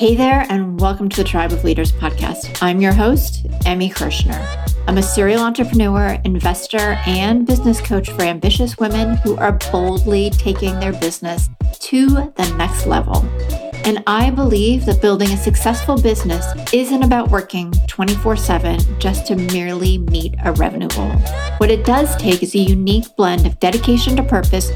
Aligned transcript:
Hey 0.00 0.14
there, 0.14 0.46
and 0.48 0.80
welcome 0.80 1.10
to 1.10 1.16
the 1.18 1.28
Tribe 1.28 1.52
of 1.52 1.62
Leaders 1.62 1.92
podcast. 1.92 2.62
I'm 2.62 2.80
your 2.80 2.94
host, 2.94 3.46
Emmy 3.66 3.90
Kirschner. 3.90 4.40
I'm 4.88 4.96
a 4.96 5.02
serial 5.02 5.42
entrepreneur, 5.42 6.18
investor, 6.24 6.96
and 7.06 7.46
business 7.46 7.82
coach 7.82 8.08
for 8.08 8.22
ambitious 8.22 8.78
women 8.78 9.18
who 9.18 9.36
are 9.36 9.58
boldly 9.70 10.30
taking 10.30 10.80
their 10.80 10.94
business 10.94 11.50
to 11.80 12.06
the 12.08 12.54
next 12.56 12.86
level. 12.86 13.16
And 13.84 14.02
I 14.06 14.30
believe 14.30 14.86
that 14.86 15.02
building 15.02 15.32
a 15.32 15.36
successful 15.36 16.00
business 16.00 16.46
isn't 16.72 17.02
about 17.02 17.30
working 17.30 17.70
24 17.86 18.38
7 18.38 18.80
just 18.98 19.26
to 19.26 19.36
merely 19.36 19.98
meet 19.98 20.34
a 20.42 20.52
revenue 20.52 20.88
goal. 20.88 21.12
What 21.58 21.70
it 21.70 21.84
does 21.84 22.16
take 22.16 22.42
is 22.42 22.54
a 22.54 22.58
unique 22.58 23.14
blend 23.16 23.44
of 23.44 23.60
dedication 23.60 24.16
to 24.16 24.22
purpose 24.22 24.70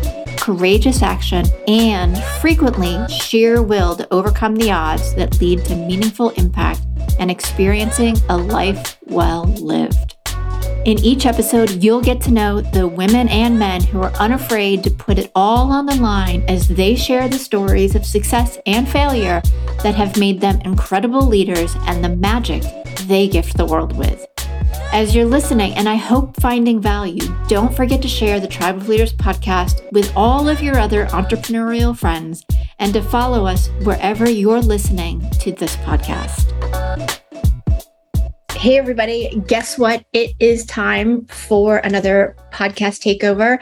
courageous 0.45 1.01
action, 1.01 1.47
and 1.67 2.19
frequently 2.43 3.03
sheer 3.09 3.63
will 3.63 3.97
to 3.97 4.07
overcome 4.13 4.55
the 4.57 4.71
odds 4.71 5.15
that 5.15 5.41
lead 5.41 5.65
to 5.65 5.75
meaningful 5.75 6.29
impact 6.31 6.83
and 7.19 7.31
experiencing 7.31 8.15
a 8.29 8.37
life 8.37 8.99
well 9.07 9.45
lived. 9.45 10.17
In 10.85 10.99
each 10.99 11.25
episode, 11.25 11.83
you'll 11.83 12.03
get 12.03 12.21
to 12.23 12.31
know 12.31 12.61
the 12.61 12.87
women 12.87 13.27
and 13.29 13.59
men 13.59 13.83
who 13.83 14.03
are 14.03 14.13
unafraid 14.17 14.85
to 14.85 14.91
put 14.91 15.19
it 15.19 15.33
all 15.35 15.73
on 15.73 15.87
the 15.87 15.95
line 15.95 16.45
as 16.47 16.69
they 16.69 16.95
share 16.95 17.27
the 17.27 17.39
stories 17.39 17.95
of 17.95 18.05
success 18.05 18.59
and 18.67 18.87
failure 18.87 19.41
that 19.83 19.95
have 19.95 20.19
made 20.19 20.43
them 20.43 20.61
incredible 20.67 21.27
leaders 21.27 21.75
and 21.87 22.05
the 22.05 22.15
magic 22.15 22.63
they 23.07 23.29
gift 23.29 23.57
the 23.57 23.65
world 23.65 23.97
with. 23.97 24.27
As 24.95 25.13
you're 25.13 25.25
listening, 25.25 25.75
and 25.75 25.89
I 25.89 25.97
hope 25.97 26.41
finding 26.41 26.81
value, 26.81 27.27
don't 27.49 27.75
forget 27.75 28.01
to 28.03 28.07
share 28.07 28.39
the 28.39 28.47
Tribe 28.47 28.77
of 28.77 28.89
Leaders 28.89 29.13
podcast 29.13 29.91
with 29.91 30.13
all 30.15 30.49
of 30.49 30.63
your 30.63 30.79
other 30.79 31.07
entrepreneurial 31.07 31.99
friends 31.99 32.45
and 32.79 32.95
to 32.95 33.03
follow 33.03 33.45
us 33.45 33.71
wherever 33.83 34.31
you're 34.31 34.61
listening 34.61 35.29
to 35.41 35.51
this 35.51 35.75
podcast. 35.79 36.53
Hey, 38.53 38.79
everybody, 38.79 39.43
guess 39.49 39.77
what? 39.77 40.05
It 40.13 40.31
is 40.39 40.65
time 40.65 41.27
for 41.27 41.79
another 41.79 42.37
podcast 42.53 43.03
takeover. 43.03 43.59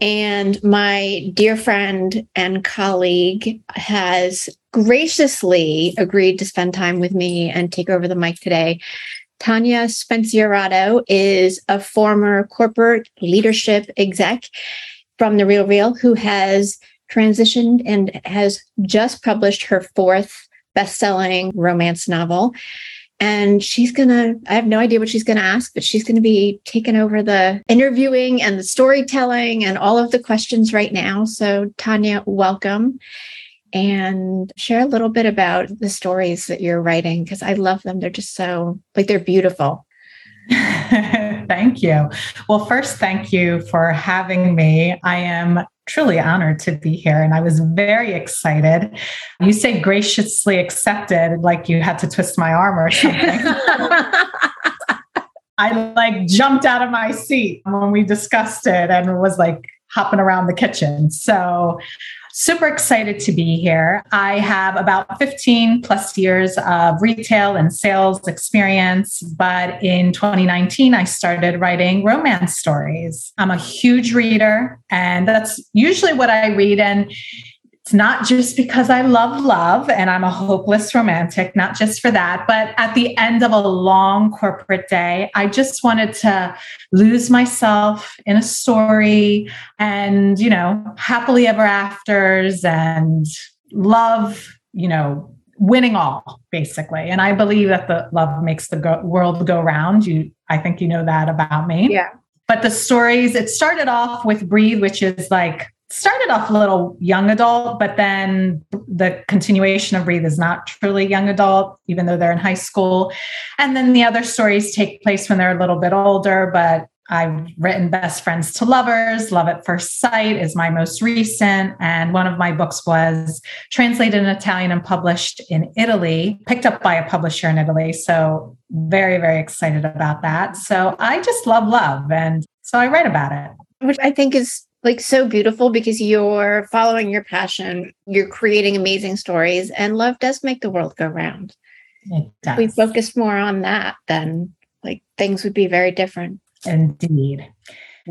And 0.00 0.60
my 0.64 1.30
dear 1.32 1.56
friend 1.56 2.26
and 2.34 2.64
colleague 2.64 3.62
has 3.76 4.48
graciously 4.72 5.94
agreed 5.96 6.40
to 6.40 6.44
spend 6.44 6.74
time 6.74 6.98
with 6.98 7.12
me 7.12 7.50
and 7.50 7.72
take 7.72 7.88
over 7.88 8.08
the 8.08 8.16
mic 8.16 8.40
today. 8.40 8.80
Tanya 9.38 9.84
Spencierato 9.84 11.02
is 11.08 11.60
a 11.68 11.78
former 11.80 12.46
corporate 12.48 13.08
leadership 13.20 13.90
exec 13.96 14.44
from 15.18 15.36
The 15.36 15.46
Real 15.46 15.66
Real 15.66 15.94
who 15.94 16.14
has 16.14 16.78
transitioned 17.10 17.82
and 17.86 18.20
has 18.24 18.62
just 18.82 19.22
published 19.22 19.64
her 19.64 19.82
fourth 19.94 20.48
best-selling 20.74 21.52
romance 21.54 22.08
novel. 22.08 22.54
And 23.18 23.62
she's 23.62 23.92
going 23.92 24.10
to, 24.10 24.38
I 24.46 24.54
have 24.54 24.66
no 24.66 24.78
idea 24.78 24.98
what 24.98 25.08
she's 25.08 25.24
going 25.24 25.38
to 25.38 25.42
ask, 25.42 25.72
but 25.72 25.84
she's 25.84 26.04
going 26.04 26.16
to 26.16 26.22
be 26.22 26.60
taking 26.64 26.96
over 26.96 27.22
the 27.22 27.62
interviewing 27.68 28.42
and 28.42 28.58
the 28.58 28.62
storytelling 28.62 29.64
and 29.64 29.78
all 29.78 29.96
of 29.96 30.10
the 30.10 30.18
questions 30.18 30.74
right 30.74 30.92
now. 30.92 31.24
So, 31.24 31.72
Tanya, 31.78 32.22
welcome 32.26 32.98
and 33.72 34.52
share 34.56 34.80
a 34.80 34.86
little 34.86 35.08
bit 35.08 35.26
about 35.26 35.68
the 35.80 35.88
stories 35.88 36.46
that 36.46 36.60
you're 36.60 36.80
writing 36.80 37.24
because 37.24 37.42
I 37.42 37.54
love 37.54 37.82
them. 37.82 38.00
They're 38.00 38.10
just 38.10 38.34
so 38.34 38.80
like 38.94 39.06
they're 39.06 39.18
beautiful. 39.18 39.86
thank 40.50 41.82
you. 41.82 42.08
Well, 42.48 42.64
first, 42.66 42.98
thank 42.98 43.32
you 43.32 43.62
for 43.62 43.90
having 43.90 44.54
me. 44.54 45.00
I 45.02 45.16
am 45.16 45.64
truly 45.86 46.18
honored 46.18 46.58
to 46.60 46.72
be 46.72 46.96
here 46.96 47.22
and 47.22 47.34
I 47.34 47.40
was 47.40 47.60
very 47.60 48.12
excited. 48.12 48.96
You 49.40 49.52
say 49.52 49.80
graciously 49.80 50.58
accepted, 50.58 51.38
like 51.40 51.68
you 51.68 51.80
had 51.80 51.98
to 52.00 52.08
twist 52.08 52.38
my 52.38 52.52
arm 52.52 52.78
or 52.78 52.90
something. 52.90 53.20
I 55.58 55.92
like 55.96 56.26
jumped 56.26 56.64
out 56.64 56.82
of 56.82 56.90
my 56.90 57.12
seat 57.12 57.62
when 57.64 57.90
we 57.90 58.02
discussed 58.02 58.66
it 58.66 58.90
and 58.90 59.20
was 59.20 59.38
like 59.38 59.64
hopping 59.90 60.20
around 60.20 60.46
the 60.46 60.54
kitchen. 60.54 61.10
So 61.10 61.78
super 62.38 62.66
excited 62.66 63.18
to 63.18 63.32
be 63.32 63.56
here. 63.56 64.02
I 64.12 64.38
have 64.40 64.76
about 64.76 65.18
15 65.18 65.80
plus 65.80 66.18
years 66.18 66.58
of 66.58 67.00
retail 67.00 67.56
and 67.56 67.74
sales 67.74 68.28
experience, 68.28 69.22
but 69.22 69.82
in 69.82 70.12
2019, 70.12 70.92
I 70.92 71.04
started 71.04 71.58
writing 71.58 72.04
romance 72.04 72.54
stories. 72.54 73.32
I'm 73.38 73.50
a 73.50 73.56
huge 73.56 74.12
reader, 74.12 74.78
and 74.90 75.26
that's 75.26 75.58
usually 75.72 76.12
what 76.12 76.28
I 76.28 76.54
read. 76.54 76.78
And 76.78 77.10
it's 77.86 77.94
not 77.94 78.26
just 78.26 78.56
because 78.56 78.90
I 78.90 79.02
love 79.02 79.44
love 79.44 79.88
and 79.88 80.10
I'm 80.10 80.24
a 80.24 80.30
hopeless 80.30 80.92
romantic, 80.92 81.54
not 81.54 81.76
just 81.76 82.00
for 82.00 82.10
that, 82.10 82.44
but 82.48 82.74
at 82.78 82.96
the 82.96 83.16
end 83.16 83.44
of 83.44 83.52
a 83.52 83.60
long 83.60 84.32
corporate 84.32 84.88
day, 84.88 85.30
I 85.36 85.46
just 85.46 85.84
wanted 85.84 86.12
to 86.14 86.56
lose 86.90 87.30
myself 87.30 88.16
in 88.26 88.36
a 88.36 88.42
story 88.42 89.48
and, 89.78 90.36
you 90.36 90.50
know, 90.50 90.82
happily 90.96 91.46
ever 91.46 91.62
afters 91.62 92.64
and 92.64 93.24
love, 93.70 94.48
you 94.72 94.88
know, 94.88 95.32
winning 95.58 95.94
all 95.94 96.40
basically. 96.50 97.08
And 97.08 97.20
I 97.20 97.34
believe 97.34 97.68
that 97.68 97.86
the 97.86 98.08
love 98.10 98.42
makes 98.42 98.66
the 98.66 98.78
go- 98.78 99.02
world 99.04 99.46
go 99.46 99.60
round. 99.60 100.08
You, 100.08 100.32
I 100.48 100.58
think 100.58 100.80
you 100.80 100.88
know 100.88 101.04
that 101.04 101.28
about 101.28 101.68
me. 101.68 101.92
Yeah. 101.92 102.08
But 102.48 102.62
the 102.62 102.70
stories, 102.70 103.36
it 103.36 103.48
started 103.48 103.86
off 103.86 104.24
with 104.24 104.48
Breathe, 104.48 104.80
which 104.80 105.04
is 105.04 105.30
like 105.30 105.68
started 105.90 106.30
off 106.30 106.50
a 106.50 106.52
little 106.52 106.96
young 107.00 107.30
adult, 107.30 107.78
but 107.78 107.96
then 107.96 108.64
the 108.88 109.22
continuation 109.28 109.96
of 109.96 110.04
Breathe 110.04 110.24
is 110.24 110.38
not 110.38 110.66
truly 110.66 111.06
young 111.06 111.28
adult, 111.28 111.78
even 111.86 112.06
though 112.06 112.16
they're 112.16 112.32
in 112.32 112.38
high 112.38 112.54
school. 112.54 113.12
And 113.58 113.76
then 113.76 113.92
the 113.92 114.02
other 114.02 114.24
stories 114.24 114.74
take 114.74 115.02
place 115.02 115.28
when 115.28 115.38
they're 115.38 115.56
a 115.56 115.60
little 115.60 115.78
bit 115.78 115.92
older, 115.92 116.50
but 116.52 116.86
I've 117.08 117.46
written 117.56 117.88
Best 117.88 118.24
Friends 118.24 118.52
to 118.54 118.64
Lovers. 118.64 119.30
Love 119.30 119.46
at 119.46 119.64
First 119.64 120.00
Sight 120.00 120.36
is 120.36 120.56
my 120.56 120.70
most 120.70 121.00
recent. 121.00 121.74
And 121.78 122.12
one 122.12 122.26
of 122.26 122.36
my 122.36 122.50
books 122.50 122.84
was 122.84 123.40
translated 123.70 124.20
in 124.20 124.26
Italian 124.26 124.72
and 124.72 124.82
published 124.82 125.40
in 125.48 125.72
Italy, 125.76 126.40
picked 126.46 126.66
up 126.66 126.82
by 126.82 126.94
a 126.94 127.08
publisher 127.08 127.48
in 127.48 127.58
Italy. 127.58 127.92
So, 127.92 128.56
very, 128.70 129.18
very 129.18 129.38
excited 129.38 129.84
about 129.84 130.22
that. 130.22 130.56
So, 130.56 130.96
I 130.98 131.22
just 131.22 131.46
love 131.46 131.68
love. 131.68 132.10
And 132.10 132.44
so 132.62 132.78
I 132.78 132.88
write 132.88 133.06
about 133.06 133.30
it. 133.30 133.52
Which 133.86 133.98
I 134.02 134.10
think 134.10 134.34
is 134.34 134.65
like 134.86 135.00
so 135.00 135.26
beautiful 135.26 135.70
because 135.70 136.00
you're 136.00 136.68
following 136.70 137.10
your 137.10 137.24
passion, 137.24 137.92
you're 138.06 138.28
creating 138.28 138.76
amazing 138.76 139.16
stories, 139.16 139.70
and 139.72 139.98
love 139.98 140.16
does 140.20 140.44
make 140.44 140.60
the 140.60 140.70
world 140.70 140.94
go 140.96 141.08
round. 141.08 141.56
We 142.56 142.68
focus 142.68 143.16
more 143.16 143.36
on 143.36 143.62
that, 143.62 143.96
then 144.06 144.54
like 144.84 145.02
things 145.18 145.42
would 145.42 145.54
be 145.54 145.66
very 145.66 145.90
different. 145.90 146.40
Indeed. 146.64 147.52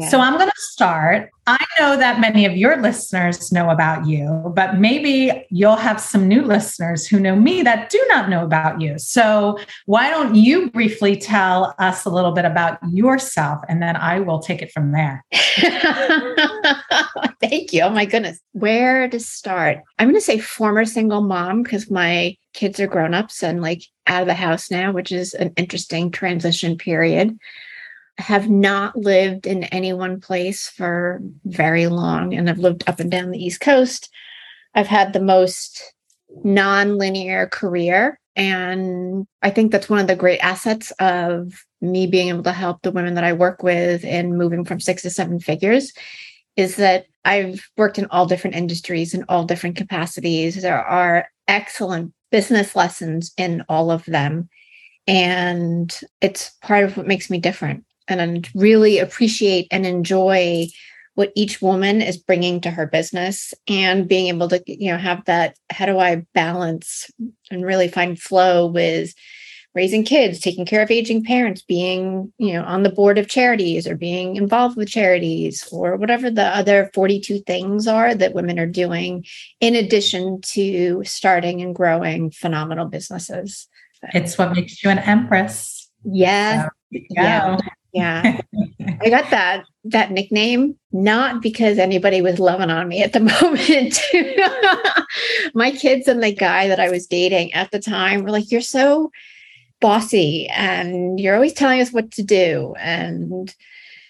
So 0.09 0.19
I'm 0.19 0.34
going 0.34 0.50
to 0.50 0.53
start. 0.58 1.30
I 1.47 1.63
know 1.79 1.95
that 1.97 2.19
many 2.19 2.45
of 2.45 2.57
your 2.57 2.81
listeners 2.81 3.51
know 3.51 3.69
about 3.69 4.07
you, 4.07 4.51
but 4.56 4.79
maybe 4.79 5.45
you'll 5.51 5.75
have 5.75 6.01
some 6.01 6.28
new 6.28 6.41
listeners 6.41 7.06
who 7.06 7.19
know 7.19 7.35
me 7.35 7.61
that 7.61 7.91
do 7.91 8.03
not 8.09 8.29
know 8.29 8.44
about 8.44 8.81
you. 8.81 8.97
So 8.97 9.59
why 9.85 10.09
don't 10.09 10.34
you 10.34 10.72
briefly 10.72 11.16
tell 11.16 11.75
us 11.78 12.03
a 12.03 12.09
little 12.09 12.31
bit 12.31 12.45
about 12.45 12.79
yourself 12.91 13.61
and 13.69 13.79
then 13.79 13.95
I 13.95 14.22
will 14.22 14.39
take 14.39 14.63
it 14.63 14.72
from 14.72 14.91
there. 14.91 15.23
Thank 17.39 17.73
you. 17.73 17.81
Oh 17.84 17.91
my 17.91 18.05
goodness. 18.05 18.39
Where 18.53 19.07
to 19.07 19.19
start? 19.19 19.84
I'm 20.00 20.07
going 20.07 20.16
to 20.16 20.22
say 20.22 20.39
former 20.39 20.84
single 20.85 21.22
mom 21.22 21.61
because 21.61 21.91
my 21.91 22.35
kids 22.53 22.79
are 22.79 22.88
grown-ups 22.88 23.44
and 23.44 23.61
like 23.61 23.84
out 24.07 24.23
of 24.23 24.28
the 24.28 24.34
house 24.34 24.72
now, 24.72 24.91
which 24.91 25.11
is 25.11 25.35
an 25.35 25.53
interesting 25.57 26.09
transition 26.09 26.75
period 26.75 27.38
have 28.18 28.50
not 28.50 28.96
lived 28.96 29.46
in 29.46 29.66
any 29.66 29.92
one 29.94 30.22
place 30.22 30.70
for 30.70 31.20
very 31.44 31.88
long 31.88 32.34
and 32.34 32.50
I've 32.50 32.59
lived 32.59 32.84
up 32.88 33.00
and 33.00 33.12
down 33.12 33.31
the 33.31 33.44
East 33.44 33.59
Coast. 33.59 34.09
I've 34.74 34.88
had 34.88 35.14
the 35.14 35.22
most 35.22 35.94
non-linear 36.44 37.48
career 37.48 38.20
and 38.35 39.26
I 39.41 39.50
think 39.50 39.72
that's 39.72 39.90
one 39.90 40.00
of 40.00 40.08
the 40.08 40.16
great 40.16 40.40
assets 40.40 40.91
of 41.00 41.66
me 41.82 42.08
being 42.08 42.29
able 42.29 42.44
to 42.44 42.52
help 42.52 42.82
the 42.82 42.91
women 42.91 43.16
that 43.16 43.23
I 43.23 43.34
work 43.34 43.64
with 43.64 44.03
in 44.03 44.38
moving 44.38 44.66
from 44.66 44.79
6 44.79 45.02
to 45.02 45.09
7 45.09 45.40
figures 45.40 45.94
is 46.56 46.78
that 46.78 47.06
I've 47.26 47.68
worked 47.78 47.97
in 47.97 48.08
all 48.11 48.26
different 48.26 48.56
industries 48.56 49.14
in 49.14 49.26
all 49.28 49.46
different 49.46 49.76
capacities. 49.76 50.61
There 50.61 50.82
are 50.82 51.28
excellent 51.47 52.14
business 52.32 52.76
lessons 52.76 53.34
in 53.38 53.64
all 53.68 53.91
of 53.91 54.06
them 54.06 54.50
and 55.08 55.97
it's 56.22 56.52
part 56.61 56.85
of 56.85 56.97
what 56.97 57.08
makes 57.08 57.29
me 57.29 57.40
different 57.40 57.85
and 58.07 58.49
really 58.55 58.99
appreciate 58.99 59.67
and 59.72 59.85
enjoy 59.85 60.67
what 61.16 61.31
each 61.35 61.61
woman 61.61 62.02
is 62.02 62.17
bringing 62.17 62.59
to 62.61 62.72
her 62.72 62.85
business 62.85 63.53
and 63.67 64.07
being 64.07 64.28
able 64.28 64.49
to 64.49 64.61
you 64.67 64.91
know 64.91 64.97
have 64.97 65.23
that 65.25 65.57
how 65.69 65.85
do 65.85 65.97
i 65.97 66.25
balance 66.34 67.09
and 67.49 67.66
really 67.66 67.87
find 67.87 68.19
flow 68.19 68.67
with 68.67 69.13
raising 69.75 70.05
kids, 70.05 70.40
taking 70.40 70.66
care 70.66 70.81
of 70.81 70.90
aging 70.90 71.23
parents, 71.23 71.61
being, 71.61 72.31
you 72.37 72.53
know, 72.53 72.63
on 72.63 72.84
the 72.84 72.90
board 72.90 73.17
of 73.17 73.28
charities 73.28 73.85
or 73.85 73.96
being 73.96 74.37
involved 74.37 74.78
with 74.78 74.87
charities 74.87 75.67
or 75.72 75.97
whatever 75.97 76.31
the 76.31 76.46
other 76.46 76.90
42 76.93 77.40
things 77.40 77.85
are 77.85 78.16
that 78.16 78.34
women 78.34 78.58
are 78.58 78.66
doing 78.66 79.25
in 79.59 79.75
addition 79.75 80.40
to 80.41 81.03
starting 81.03 81.61
and 81.61 81.75
growing 81.75 82.31
phenomenal 82.31 82.85
businesses. 82.85 83.67
It's 84.13 84.37
what 84.37 84.53
makes 84.53 84.81
you 84.81 84.90
an 84.90 84.99
empress. 84.99 85.91
Yeah. 86.05 86.63
So, 86.63 86.69
yeah. 86.91 87.58
Yeah. 87.58 87.58
I 89.02 89.09
got 89.09 89.30
that 89.32 89.66
that 89.86 90.12
nickname 90.12 90.78
not 90.92 91.42
because 91.42 91.78
anybody 91.78 92.22
was 92.22 92.40
loving 92.40 92.70
on 92.70 92.88
me 92.88 93.03
at 93.03 93.14
the 93.14 93.20
moment. 93.42 94.00
My 95.53 95.72
kids 95.72 96.08
and 96.08 96.22
the 96.24 96.34
guy 96.34 96.68
that 96.68 96.80
I 96.80 96.90
was 96.90 97.08
dating 97.08 97.53
at 97.53 97.72
the 97.72 97.80
time 97.80 98.24
were 98.24 98.32
like, 98.32 98.52
You're 98.52 98.62
so 98.62 99.12
bossy 99.82 100.47
and 100.47 101.20
you're 101.20 101.36
always 101.36 101.53
telling 101.53 101.82
us 101.82 101.92
what 101.92 102.12
to 102.12 102.24
do. 102.24 102.74
And 102.80 103.53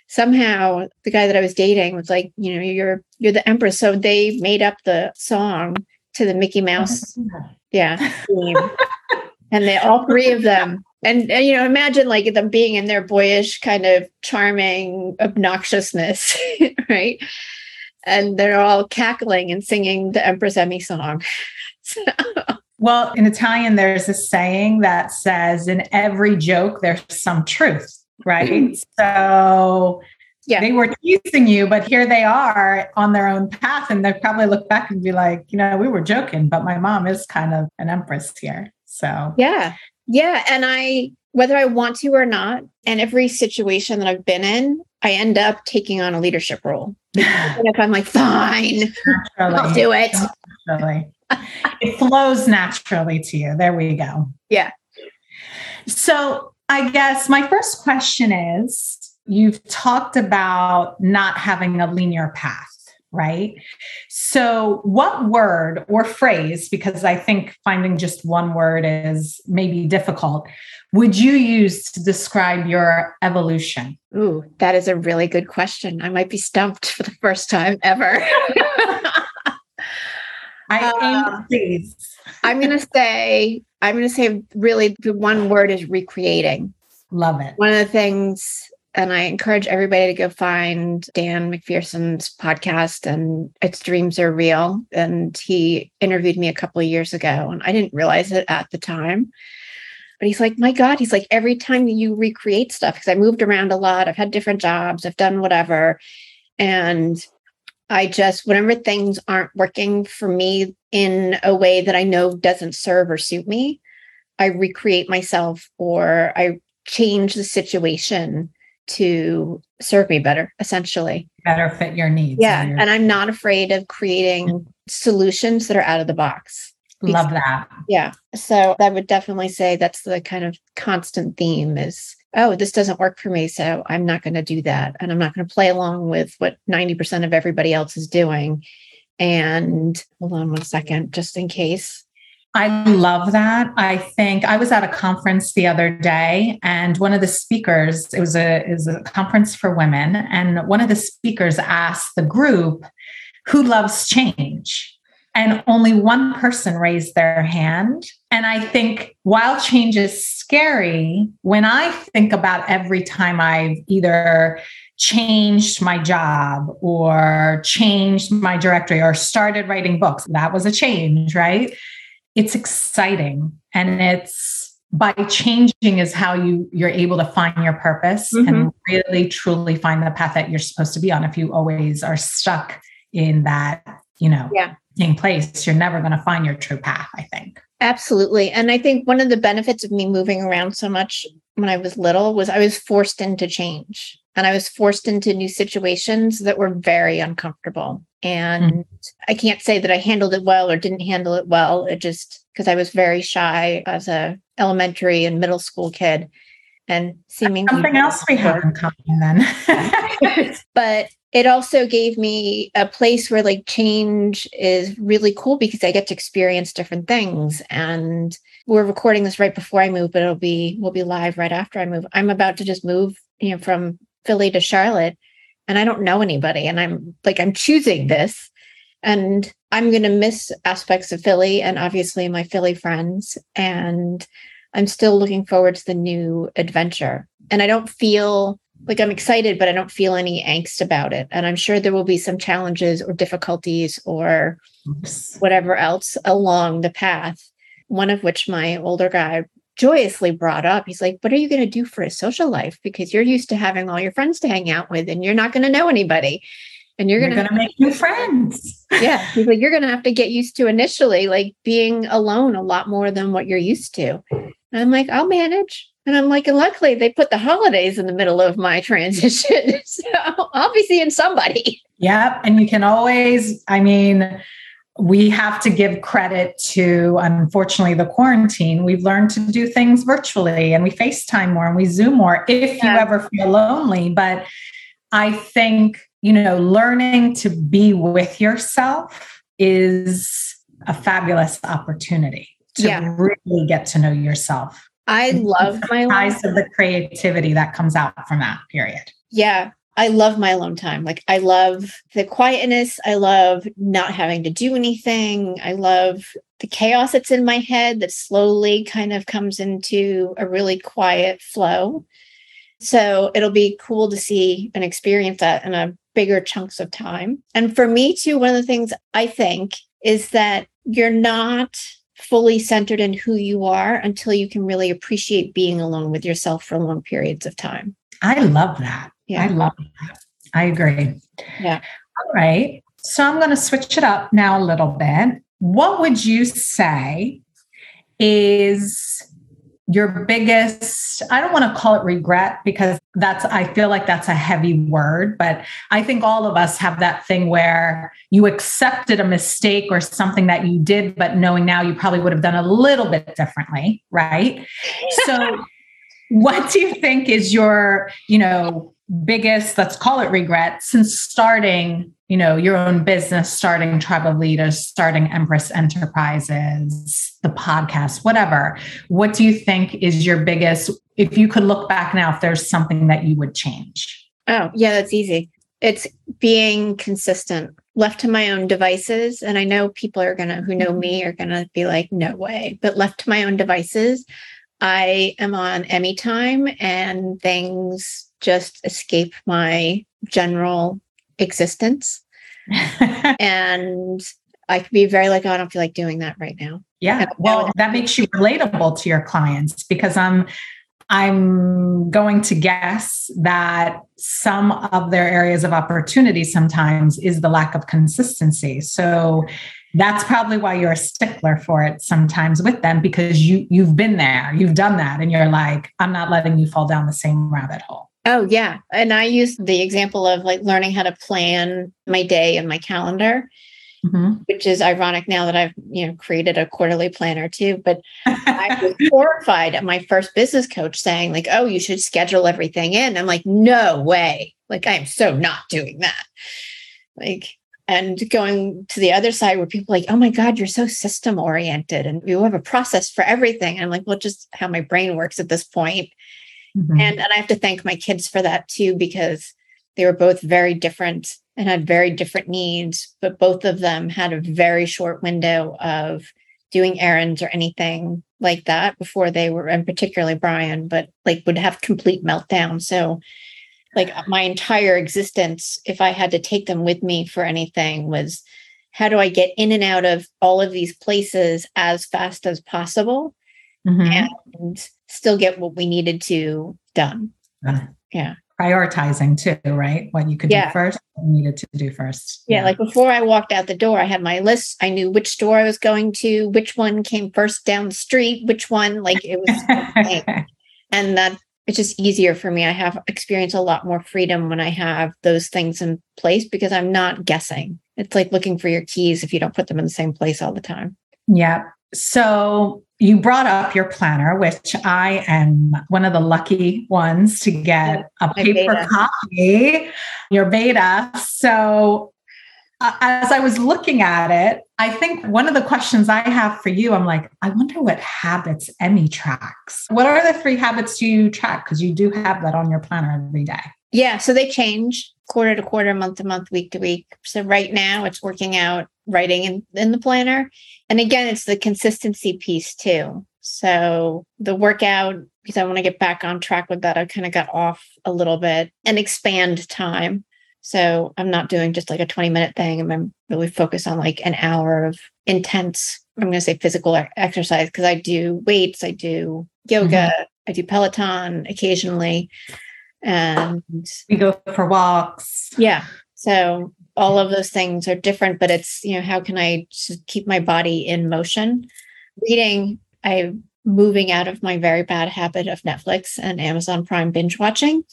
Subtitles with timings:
[0.08, 3.78] somehow the guy that I was dating was like, you know, you're you're the empress.
[3.78, 5.76] So they made up the song
[6.14, 7.18] to the Mickey Mouse.
[7.72, 7.98] Yeah.
[9.52, 12.86] and they all three of them and, and, you know imagine like them being in
[12.86, 16.38] their boyish kind of charming obnoxiousness
[16.90, 17.22] right
[18.06, 21.24] and they're all cackling and singing the empress emmy song
[21.82, 22.02] so.
[22.78, 28.50] well in italian there's a saying that says in every joke there's some truth right
[28.50, 28.74] mm-hmm.
[28.98, 30.02] so
[30.48, 30.60] yeah.
[30.60, 33.90] they were teasing you, but here they are on their own path.
[33.90, 36.78] And they probably look back and be like, you know, we were joking, but my
[36.78, 38.72] mom is kind of an empress here.
[38.86, 39.76] So, yeah.
[40.08, 40.44] Yeah.
[40.50, 44.82] And I, whether I want to or not, and every situation that I've been in,
[45.02, 46.96] I end up taking on a leadership role.
[47.18, 48.94] and if I'm like, fine,
[49.38, 50.16] naturally, I'll do it.
[50.68, 51.08] Naturally.
[51.82, 53.56] it flows naturally to you.
[53.58, 54.28] There we go.
[54.50, 54.72] Yeah.
[55.88, 62.85] So I guess my first question is you've talked about not having a linear path
[63.16, 63.56] right?
[64.10, 70.48] So, what word or phrase, because I think finding just one word is maybe difficult,
[70.94, 73.98] would you use to describe your evolution?
[74.16, 76.02] Ooh, that is a really good question.
[76.02, 78.20] I might be stumped for the first time ever.
[80.70, 81.96] I uh, please.
[82.44, 86.74] I'm going to say, I'm going to say, really, the one word is recreating.
[87.12, 87.54] Love it.
[87.58, 93.54] One of the things and I encourage everybody to go find Dan McPherson's podcast and
[93.62, 94.84] Its Dreams Are Real.
[94.94, 98.72] And he interviewed me a couple of years ago, and I didn't realize it at
[98.72, 99.32] the time.
[100.20, 103.42] But he's like, my God, he's like, every time you recreate stuff, because I moved
[103.42, 106.00] around a lot, I've had different jobs, I've done whatever.
[106.58, 107.18] And
[107.90, 112.76] I just, whenever things aren't working for me in a way that I know doesn't
[112.76, 113.82] serve or suit me,
[114.40, 118.52] I recreate myself or I change the situation
[118.88, 121.28] to serve me better, essentially.
[121.44, 122.40] Better fit your needs.
[122.42, 122.62] Yeah.
[122.62, 124.68] And, and I'm not afraid of creating mm-hmm.
[124.88, 126.74] solutions that are out of the box.
[127.02, 127.68] Love that.
[127.88, 128.14] Yeah.
[128.36, 133.00] So I would definitely say that's the kind of constant theme is, oh, this doesn't
[133.00, 133.48] work for me.
[133.48, 134.96] So I'm not going to do that.
[135.00, 138.64] And I'm not going to play along with what 90% of everybody else is doing.
[139.20, 142.06] And hold on one second, just in case.
[142.56, 143.74] I love that.
[143.76, 148.14] I think I was at a conference the other day, and one of the speakers,
[148.14, 152.16] it was a, it was a conference for women, and one of the speakers asked
[152.16, 152.86] the group,
[153.48, 154.98] Who loves change?
[155.38, 158.06] And only one person raised their hand.
[158.32, 164.62] And I think while change is scary, when I think about every time I've either
[164.96, 171.36] changed my job or changed my directory or started writing books, that was a change,
[171.36, 171.76] right?
[172.36, 178.32] It's exciting and it's by changing is how you you're able to find your purpose
[178.34, 178.48] mm-hmm.
[178.48, 182.04] and really truly find the path that you're supposed to be on if you always
[182.04, 183.84] are stuck in that
[184.20, 184.76] you know yeah.
[184.98, 188.78] same place you're never going to find your true path i think absolutely and i
[188.78, 191.26] think one of the benefits of me moving around so much
[191.56, 195.34] when i was little was i was forced into change and i was forced into
[195.34, 198.86] new situations that were very uncomfortable and mm.
[199.28, 201.86] I can't say that I handled it well or didn't handle it well.
[201.86, 206.30] It just because I was very shy as a elementary and middle school kid
[206.88, 210.56] and seemingly something else we have in common then.
[210.74, 215.92] but it also gave me a place where like change is really cool because I
[215.92, 217.62] get to experience different things.
[217.70, 218.38] And
[218.68, 221.78] we're recording this right before I move, but it'll be we'll be live right after
[221.78, 222.06] I move.
[222.14, 225.18] I'm about to just move, you know, from Philly to Charlotte
[225.68, 226.68] and I don't know anybody.
[226.68, 228.50] And I'm like, I'm choosing this.
[229.04, 233.38] And I'm going to miss aspects of Philly and obviously my Philly friends.
[233.58, 234.26] And
[234.74, 237.28] I'm still looking forward to the new adventure.
[237.52, 241.28] And I don't feel like I'm excited, but I don't feel any angst about it.
[241.32, 244.58] And I'm sure there will be some challenges or difficulties or
[245.40, 247.52] whatever else along the path.
[247.88, 250.86] One of which my older guy joyously brought up.
[250.88, 252.80] He's like, What are you going to do for a social life?
[252.84, 255.52] Because you're used to having all your friends to hang out with and you're not
[255.52, 256.44] going to know anybody.
[256.98, 258.86] And you're, you're going to make new friends.
[258.92, 259.30] yeah.
[259.32, 262.64] He's like, You're going to have to get used to initially like being alone a
[262.64, 264.24] lot more than what you're used to.
[264.32, 265.90] And I'm like, I'll manage.
[266.06, 269.82] And I'm like, and luckily they put the holidays in the middle of my transition.
[269.86, 270.04] so
[270.54, 271.82] I'll be seeing somebody.
[271.98, 272.42] Yep.
[272.44, 274.42] And you can always, I mean,
[274.98, 278.84] we have to give credit to, unfortunately, the quarantine.
[278.84, 282.78] We've learned to do things virtually and we FaceTime more and we Zoom more if
[282.78, 282.94] yeah.
[282.94, 284.10] you ever feel lonely.
[284.10, 284.46] But
[285.12, 290.56] I think, you know, learning to be with yourself is
[290.88, 293.16] a fabulous opportunity to yeah.
[293.18, 294.90] really get to know yourself.
[295.08, 299.12] I love my size of the creativity that comes out from that period.
[299.32, 299.72] Yeah.
[299.98, 301.04] I love my alone time.
[301.06, 303.00] Like I love the quietness.
[303.06, 305.58] I love not having to do anything.
[305.64, 310.48] I love the chaos that's in my head that slowly kind of comes into a
[310.48, 312.06] really quiet flow.
[312.82, 317.42] So it'll be cool to see and experience that in a bigger chunks of time.
[317.54, 321.78] And for me too, one of the things I think is that you're not
[322.18, 326.64] fully centered in who you are until you can really appreciate being alone with yourself
[326.64, 327.96] for long periods of time.
[328.22, 329.12] I love that.
[329.28, 329.44] Yeah.
[329.44, 330.18] I love that.
[330.54, 331.20] I agree.
[331.60, 331.82] Yeah.
[332.18, 332.84] All right.
[332.98, 335.42] So I'm going to switch it up now a little bit.
[335.60, 337.42] What would you say
[338.20, 339.22] is
[339.88, 344.28] your biggest i don't want to call it regret because that's i feel like that's
[344.28, 349.20] a heavy word but i think all of us have that thing where you accepted
[349.20, 352.56] a mistake or something that you did but knowing now you probably would have done
[352.56, 354.66] a little bit differently right?
[355.26, 355.64] So
[356.30, 358.94] what do you think is your you know
[359.24, 364.40] biggest let's call it regret since starting you know your own business starting tribe of
[364.40, 368.78] leaders starting empress enterprises the podcast whatever?
[369.10, 372.70] What do you think is your biggest if you could look back now if there's
[372.70, 375.50] something that you would change oh yeah that's easy
[375.82, 376.08] it's
[376.40, 380.94] being consistent left to my own devices and i know people are gonna who know
[380.94, 384.26] me are gonna be like no way but left to my own devices
[384.82, 391.02] i am on emmy time and things just escape my general
[391.40, 392.22] existence.
[393.40, 394.22] and
[394.70, 396.82] I could be very like, oh, I don't feel like doing that right now.
[397.00, 397.26] Yeah.
[397.38, 400.48] Well, that makes you relatable to your clients because I'm
[401.10, 407.76] I'm going to guess that some of their areas of opportunity sometimes is the lack
[407.76, 408.82] of consistency.
[408.82, 409.46] So
[409.94, 414.18] that's probably why you're a stickler for it sometimes with them because you you've been
[414.18, 417.54] there, you've done that and you're like, I'm not letting you fall down the same
[417.54, 418.10] rabbit hole.
[418.26, 418.80] Oh, yeah.
[418.92, 422.80] And I use the example of like learning how to plan my day and my
[422.80, 423.48] calendar,
[424.06, 424.34] mm-hmm.
[424.46, 427.82] which is ironic now that I've, you know, created a quarterly planner too.
[427.84, 432.48] But I was horrified at my first business coach saying, like, oh, you should schedule
[432.48, 433.18] everything in.
[433.18, 434.54] I'm like, no way.
[434.70, 436.24] Like, I am so not doing that.
[437.18, 437.56] Like,
[437.88, 441.38] and going to the other side where people like, oh my God, you're so system
[441.38, 443.76] oriented and you have a process for everything.
[443.76, 446.10] And I'm like, well, just how my brain works at this point.
[446.76, 447.00] Mm-hmm.
[447.00, 449.54] And, and I have to thank my kids for that too, because
[449.96, 454.34] they were both very different and had very different needs, but both of them had
[454.34, 456.26] a very short window of
[456.72, 461.58] doing errands or anything like that before they were, and particularly Brian, but like would
[461.58, 462.82] have complete meltdown.
[462.82, 463.20] So,
[463.96, 468.44] like my entire existence, if I had to take them with me for anything, was
[468.92, 472.60] how do I get in and out of all of these places as fast as
[472.60, 473.34] possible?
[473.88, 474.28] Mm-hmm.
[474.60, 477.32] And still get what we needed to done.
[477.64, 477.88] Yeah.
[478.12, 478.36] yeah.
[478.60, 480.08] Prioritizing too, right?
[480.12, 480.68] What you could yeah.
[480.68, 482.44] do first, you needed to do first.
[482.48, 484.78] Yeah, yeah, like before I walked out the door, I had my list.
[484.82, 488.48] I knew which store I was going to, which one came first down the street,
[488.48, 490.46] which one, like it was.
[490.92, 492.64] and that it's just easier for me.
[492.64, 496.72] I have experienced a lot more freedom when I have those things in place because
[496.72, 497.80] I'm not guessing.
[497.98, 500.42] It's like looking for your keys if you don't put them in the same place
[500.42, 500.96] all the time.
[501.28, 501.64] Yeah.
[501.94, 507.52] So you brought up your planner, which I am one of the lucky ones to
[507.52, 509.90] get a paper copy,
[510.32, 511.12] your beta.
[511.20, 512.14] So,
[512.82, 516.60] uh, as I was looking at it, I think one of the questions I have
[516.62, 519.86] for you, I'm like, I wonder what habits Emmy tracks.
[519.90, 521.66] What are the three habits you track?
[521.66, 523.62] Because you do have that on your planner every day.
[523.92, 524.18] Yeah.
[524.18, 527.08] So they change quarter to quarter, month to month, week to week.
[527.24, 530.50] So right now it's working out writing in, in the planner.
[530.90, 533.26] And again, it's the consistency piece too.
[533.42, 537.28] So the workout, because I want to get back on track with that, I kind
[537.28, 540.24] of got off a little bit and expand time.
[540.62, 542.92] So I'm not doing just like a 20 minute thing.
[542.92, 547.68] I'm really focused on like an hour of intense, I'm going to say physical exercise
[547.68, 550.24] because I do weights, I do yoga, mm-hmm.
[550.48, 552.30] I do Peloton occasionally.
[553.06, 553.64] And
[554.10, 555.52] we go for walks.
[555.58, 555.86] Yeah.
[556.16, 560.06] So all of those things are different, but it's, you know, how can I just
[560.08, 561.66] keep my body in motion?
[562.28, 567.38] Reading, I'm moving out of my very bad habit of Netflix and Amazon Prime binge
[567.38, 567.84] watching.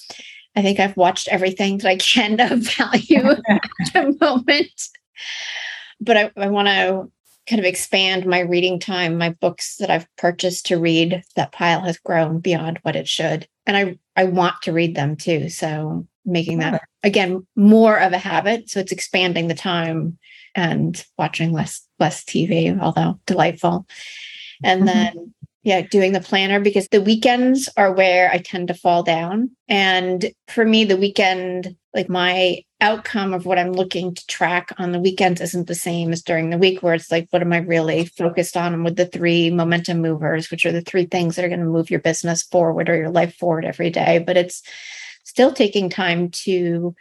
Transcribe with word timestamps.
I 0.57 0.63
think 0.63 0.81
I've 0.81 0.97
watched 0.97 1.29
everything 1.29 1.79
that 1.79 1.89
I 1.89 1.97
can 1.97 2.41
of 2.41 2.61
value 2.77 3.31
at 3.49 3.63
the 3.93 4.17
moment. 4.19 4.83
But 6.01 6.17
I, 6.17 6.31
I 6.37 6.49
want 6.49 6.69
to 6.69 7.11
kind 7.49 7.59
of 7.59 7.67
expand 7.67 8.27
my 8.27 8.41
reading 8.41 8.79
time, 8.79 9.19
my 9.19 9.31
books 9.31 9.77
that 9.77 9.91
I've 9.91 10.07
purchased 10.17 10.67
to 10.67 10.79
read. 10.79 11.23
That 11.37 11.53
pile 11.53 11.81
has 11.81 11.99
grown 11.99 12.41
beyond 12.41 12.79
what 12.83 12.97
it 12.97 13.09
should. 13.09 13.49
And 13.67 13.77
I, 13.77 13.99
I 14.17 14.25
want 14.25 14.57
to 14.63 14.73
read 14.73 14.95
them 14.95 15.17
too. 15.17 15.49
So 15.49 16.07
making 16.25 16.59
that 16.59 16.83
again 17.03 17.47
more 17.57 17.99
of 17.99 18.13
a 18.13 18.19
habit. 18.19 18.71
So 18.71 18.81
it's 18.81 18.93
expanding 18.93 19.49
the 19.49 19.55
time 19.55 20.19
and 20.55 21.05
watching 21.19 21.53
less 21.53 21.87
less 21.99 22.25
TV, 22.25 22.79
although 22.81 23.19
delightful. 23.27 23.87
And 24.63 24.83
mm-hmm. 24.83 24.87
then 24.87 25.35
yeah, 25.65 25.83
doing 25.83 26.13
the 26.13 26.21
planner 26.21 26.59
because 26.59 26.89
the 26.89 27.01
weekends 27.01 27.69
are 27.77 27.93
where 27.93 28.31
I 28.31 28.39
tend 28.39 28.69
to 28.69 28.75
fall 28.75 29.03
down. 29.03 29.51
And 29.69 30.33
for 30.49 30.65
me, 30.65 30.85
the 30.85 30.97
weekend, 30.97 31.77
like 31.95 32.09
my 32.09 32.65
outcome 32.83 33.33
of 33.33 33.47
what 33.47 33.59
I'm 33.59 33.73
looking 33.73 34.15
to 34.15 34.27
track 34.27 34.73
on 34.79 34.93
the 34.93 34.99
weekends 34.99 35.41
isn't 35.41 35.69
the 35.69 35.75
same 35.75 36.13
as 36.13 36.21
during 36.21 36.51
the 36.51 36.59
week, 36.59 36.83
where 36.83 36.95
it's 36.95 37.11
like, 37.11 37.29
what 37.31 37.41
am 37.41 37.53
I 37.53 37.59
really 37.59 38.07
focused 38.07 38.57
on 38.57 38.83
with 38.83 38.97
the 38.97 39.07
three 39.07 39.51
momentum 39.51 40.03
movers, 40.03 40.51
which 40.51 40.67
are 40.67 40.73
the 40.73 40.83
three 40.83 41.07
things 41.07 41.37
that 41.37 41.45
are 41.45 41.49
going 41.49 41.61
to 41.61 41.67
move 41.67 41.91
your 41.91 42.01
business 42.01 42.43
forward 42.43 42.89
or 42.89 42.97
your 42.97 43.11
life 43.11 43.37
forward 43.37 43.65
every 43.65 43.91
day. 43.91 44.19
But 44.19 44.37
it's 44.37 44.63
still 45.25 45.53
taking 45.53 45.89
time 45.89 46.31
to 46.31 46.95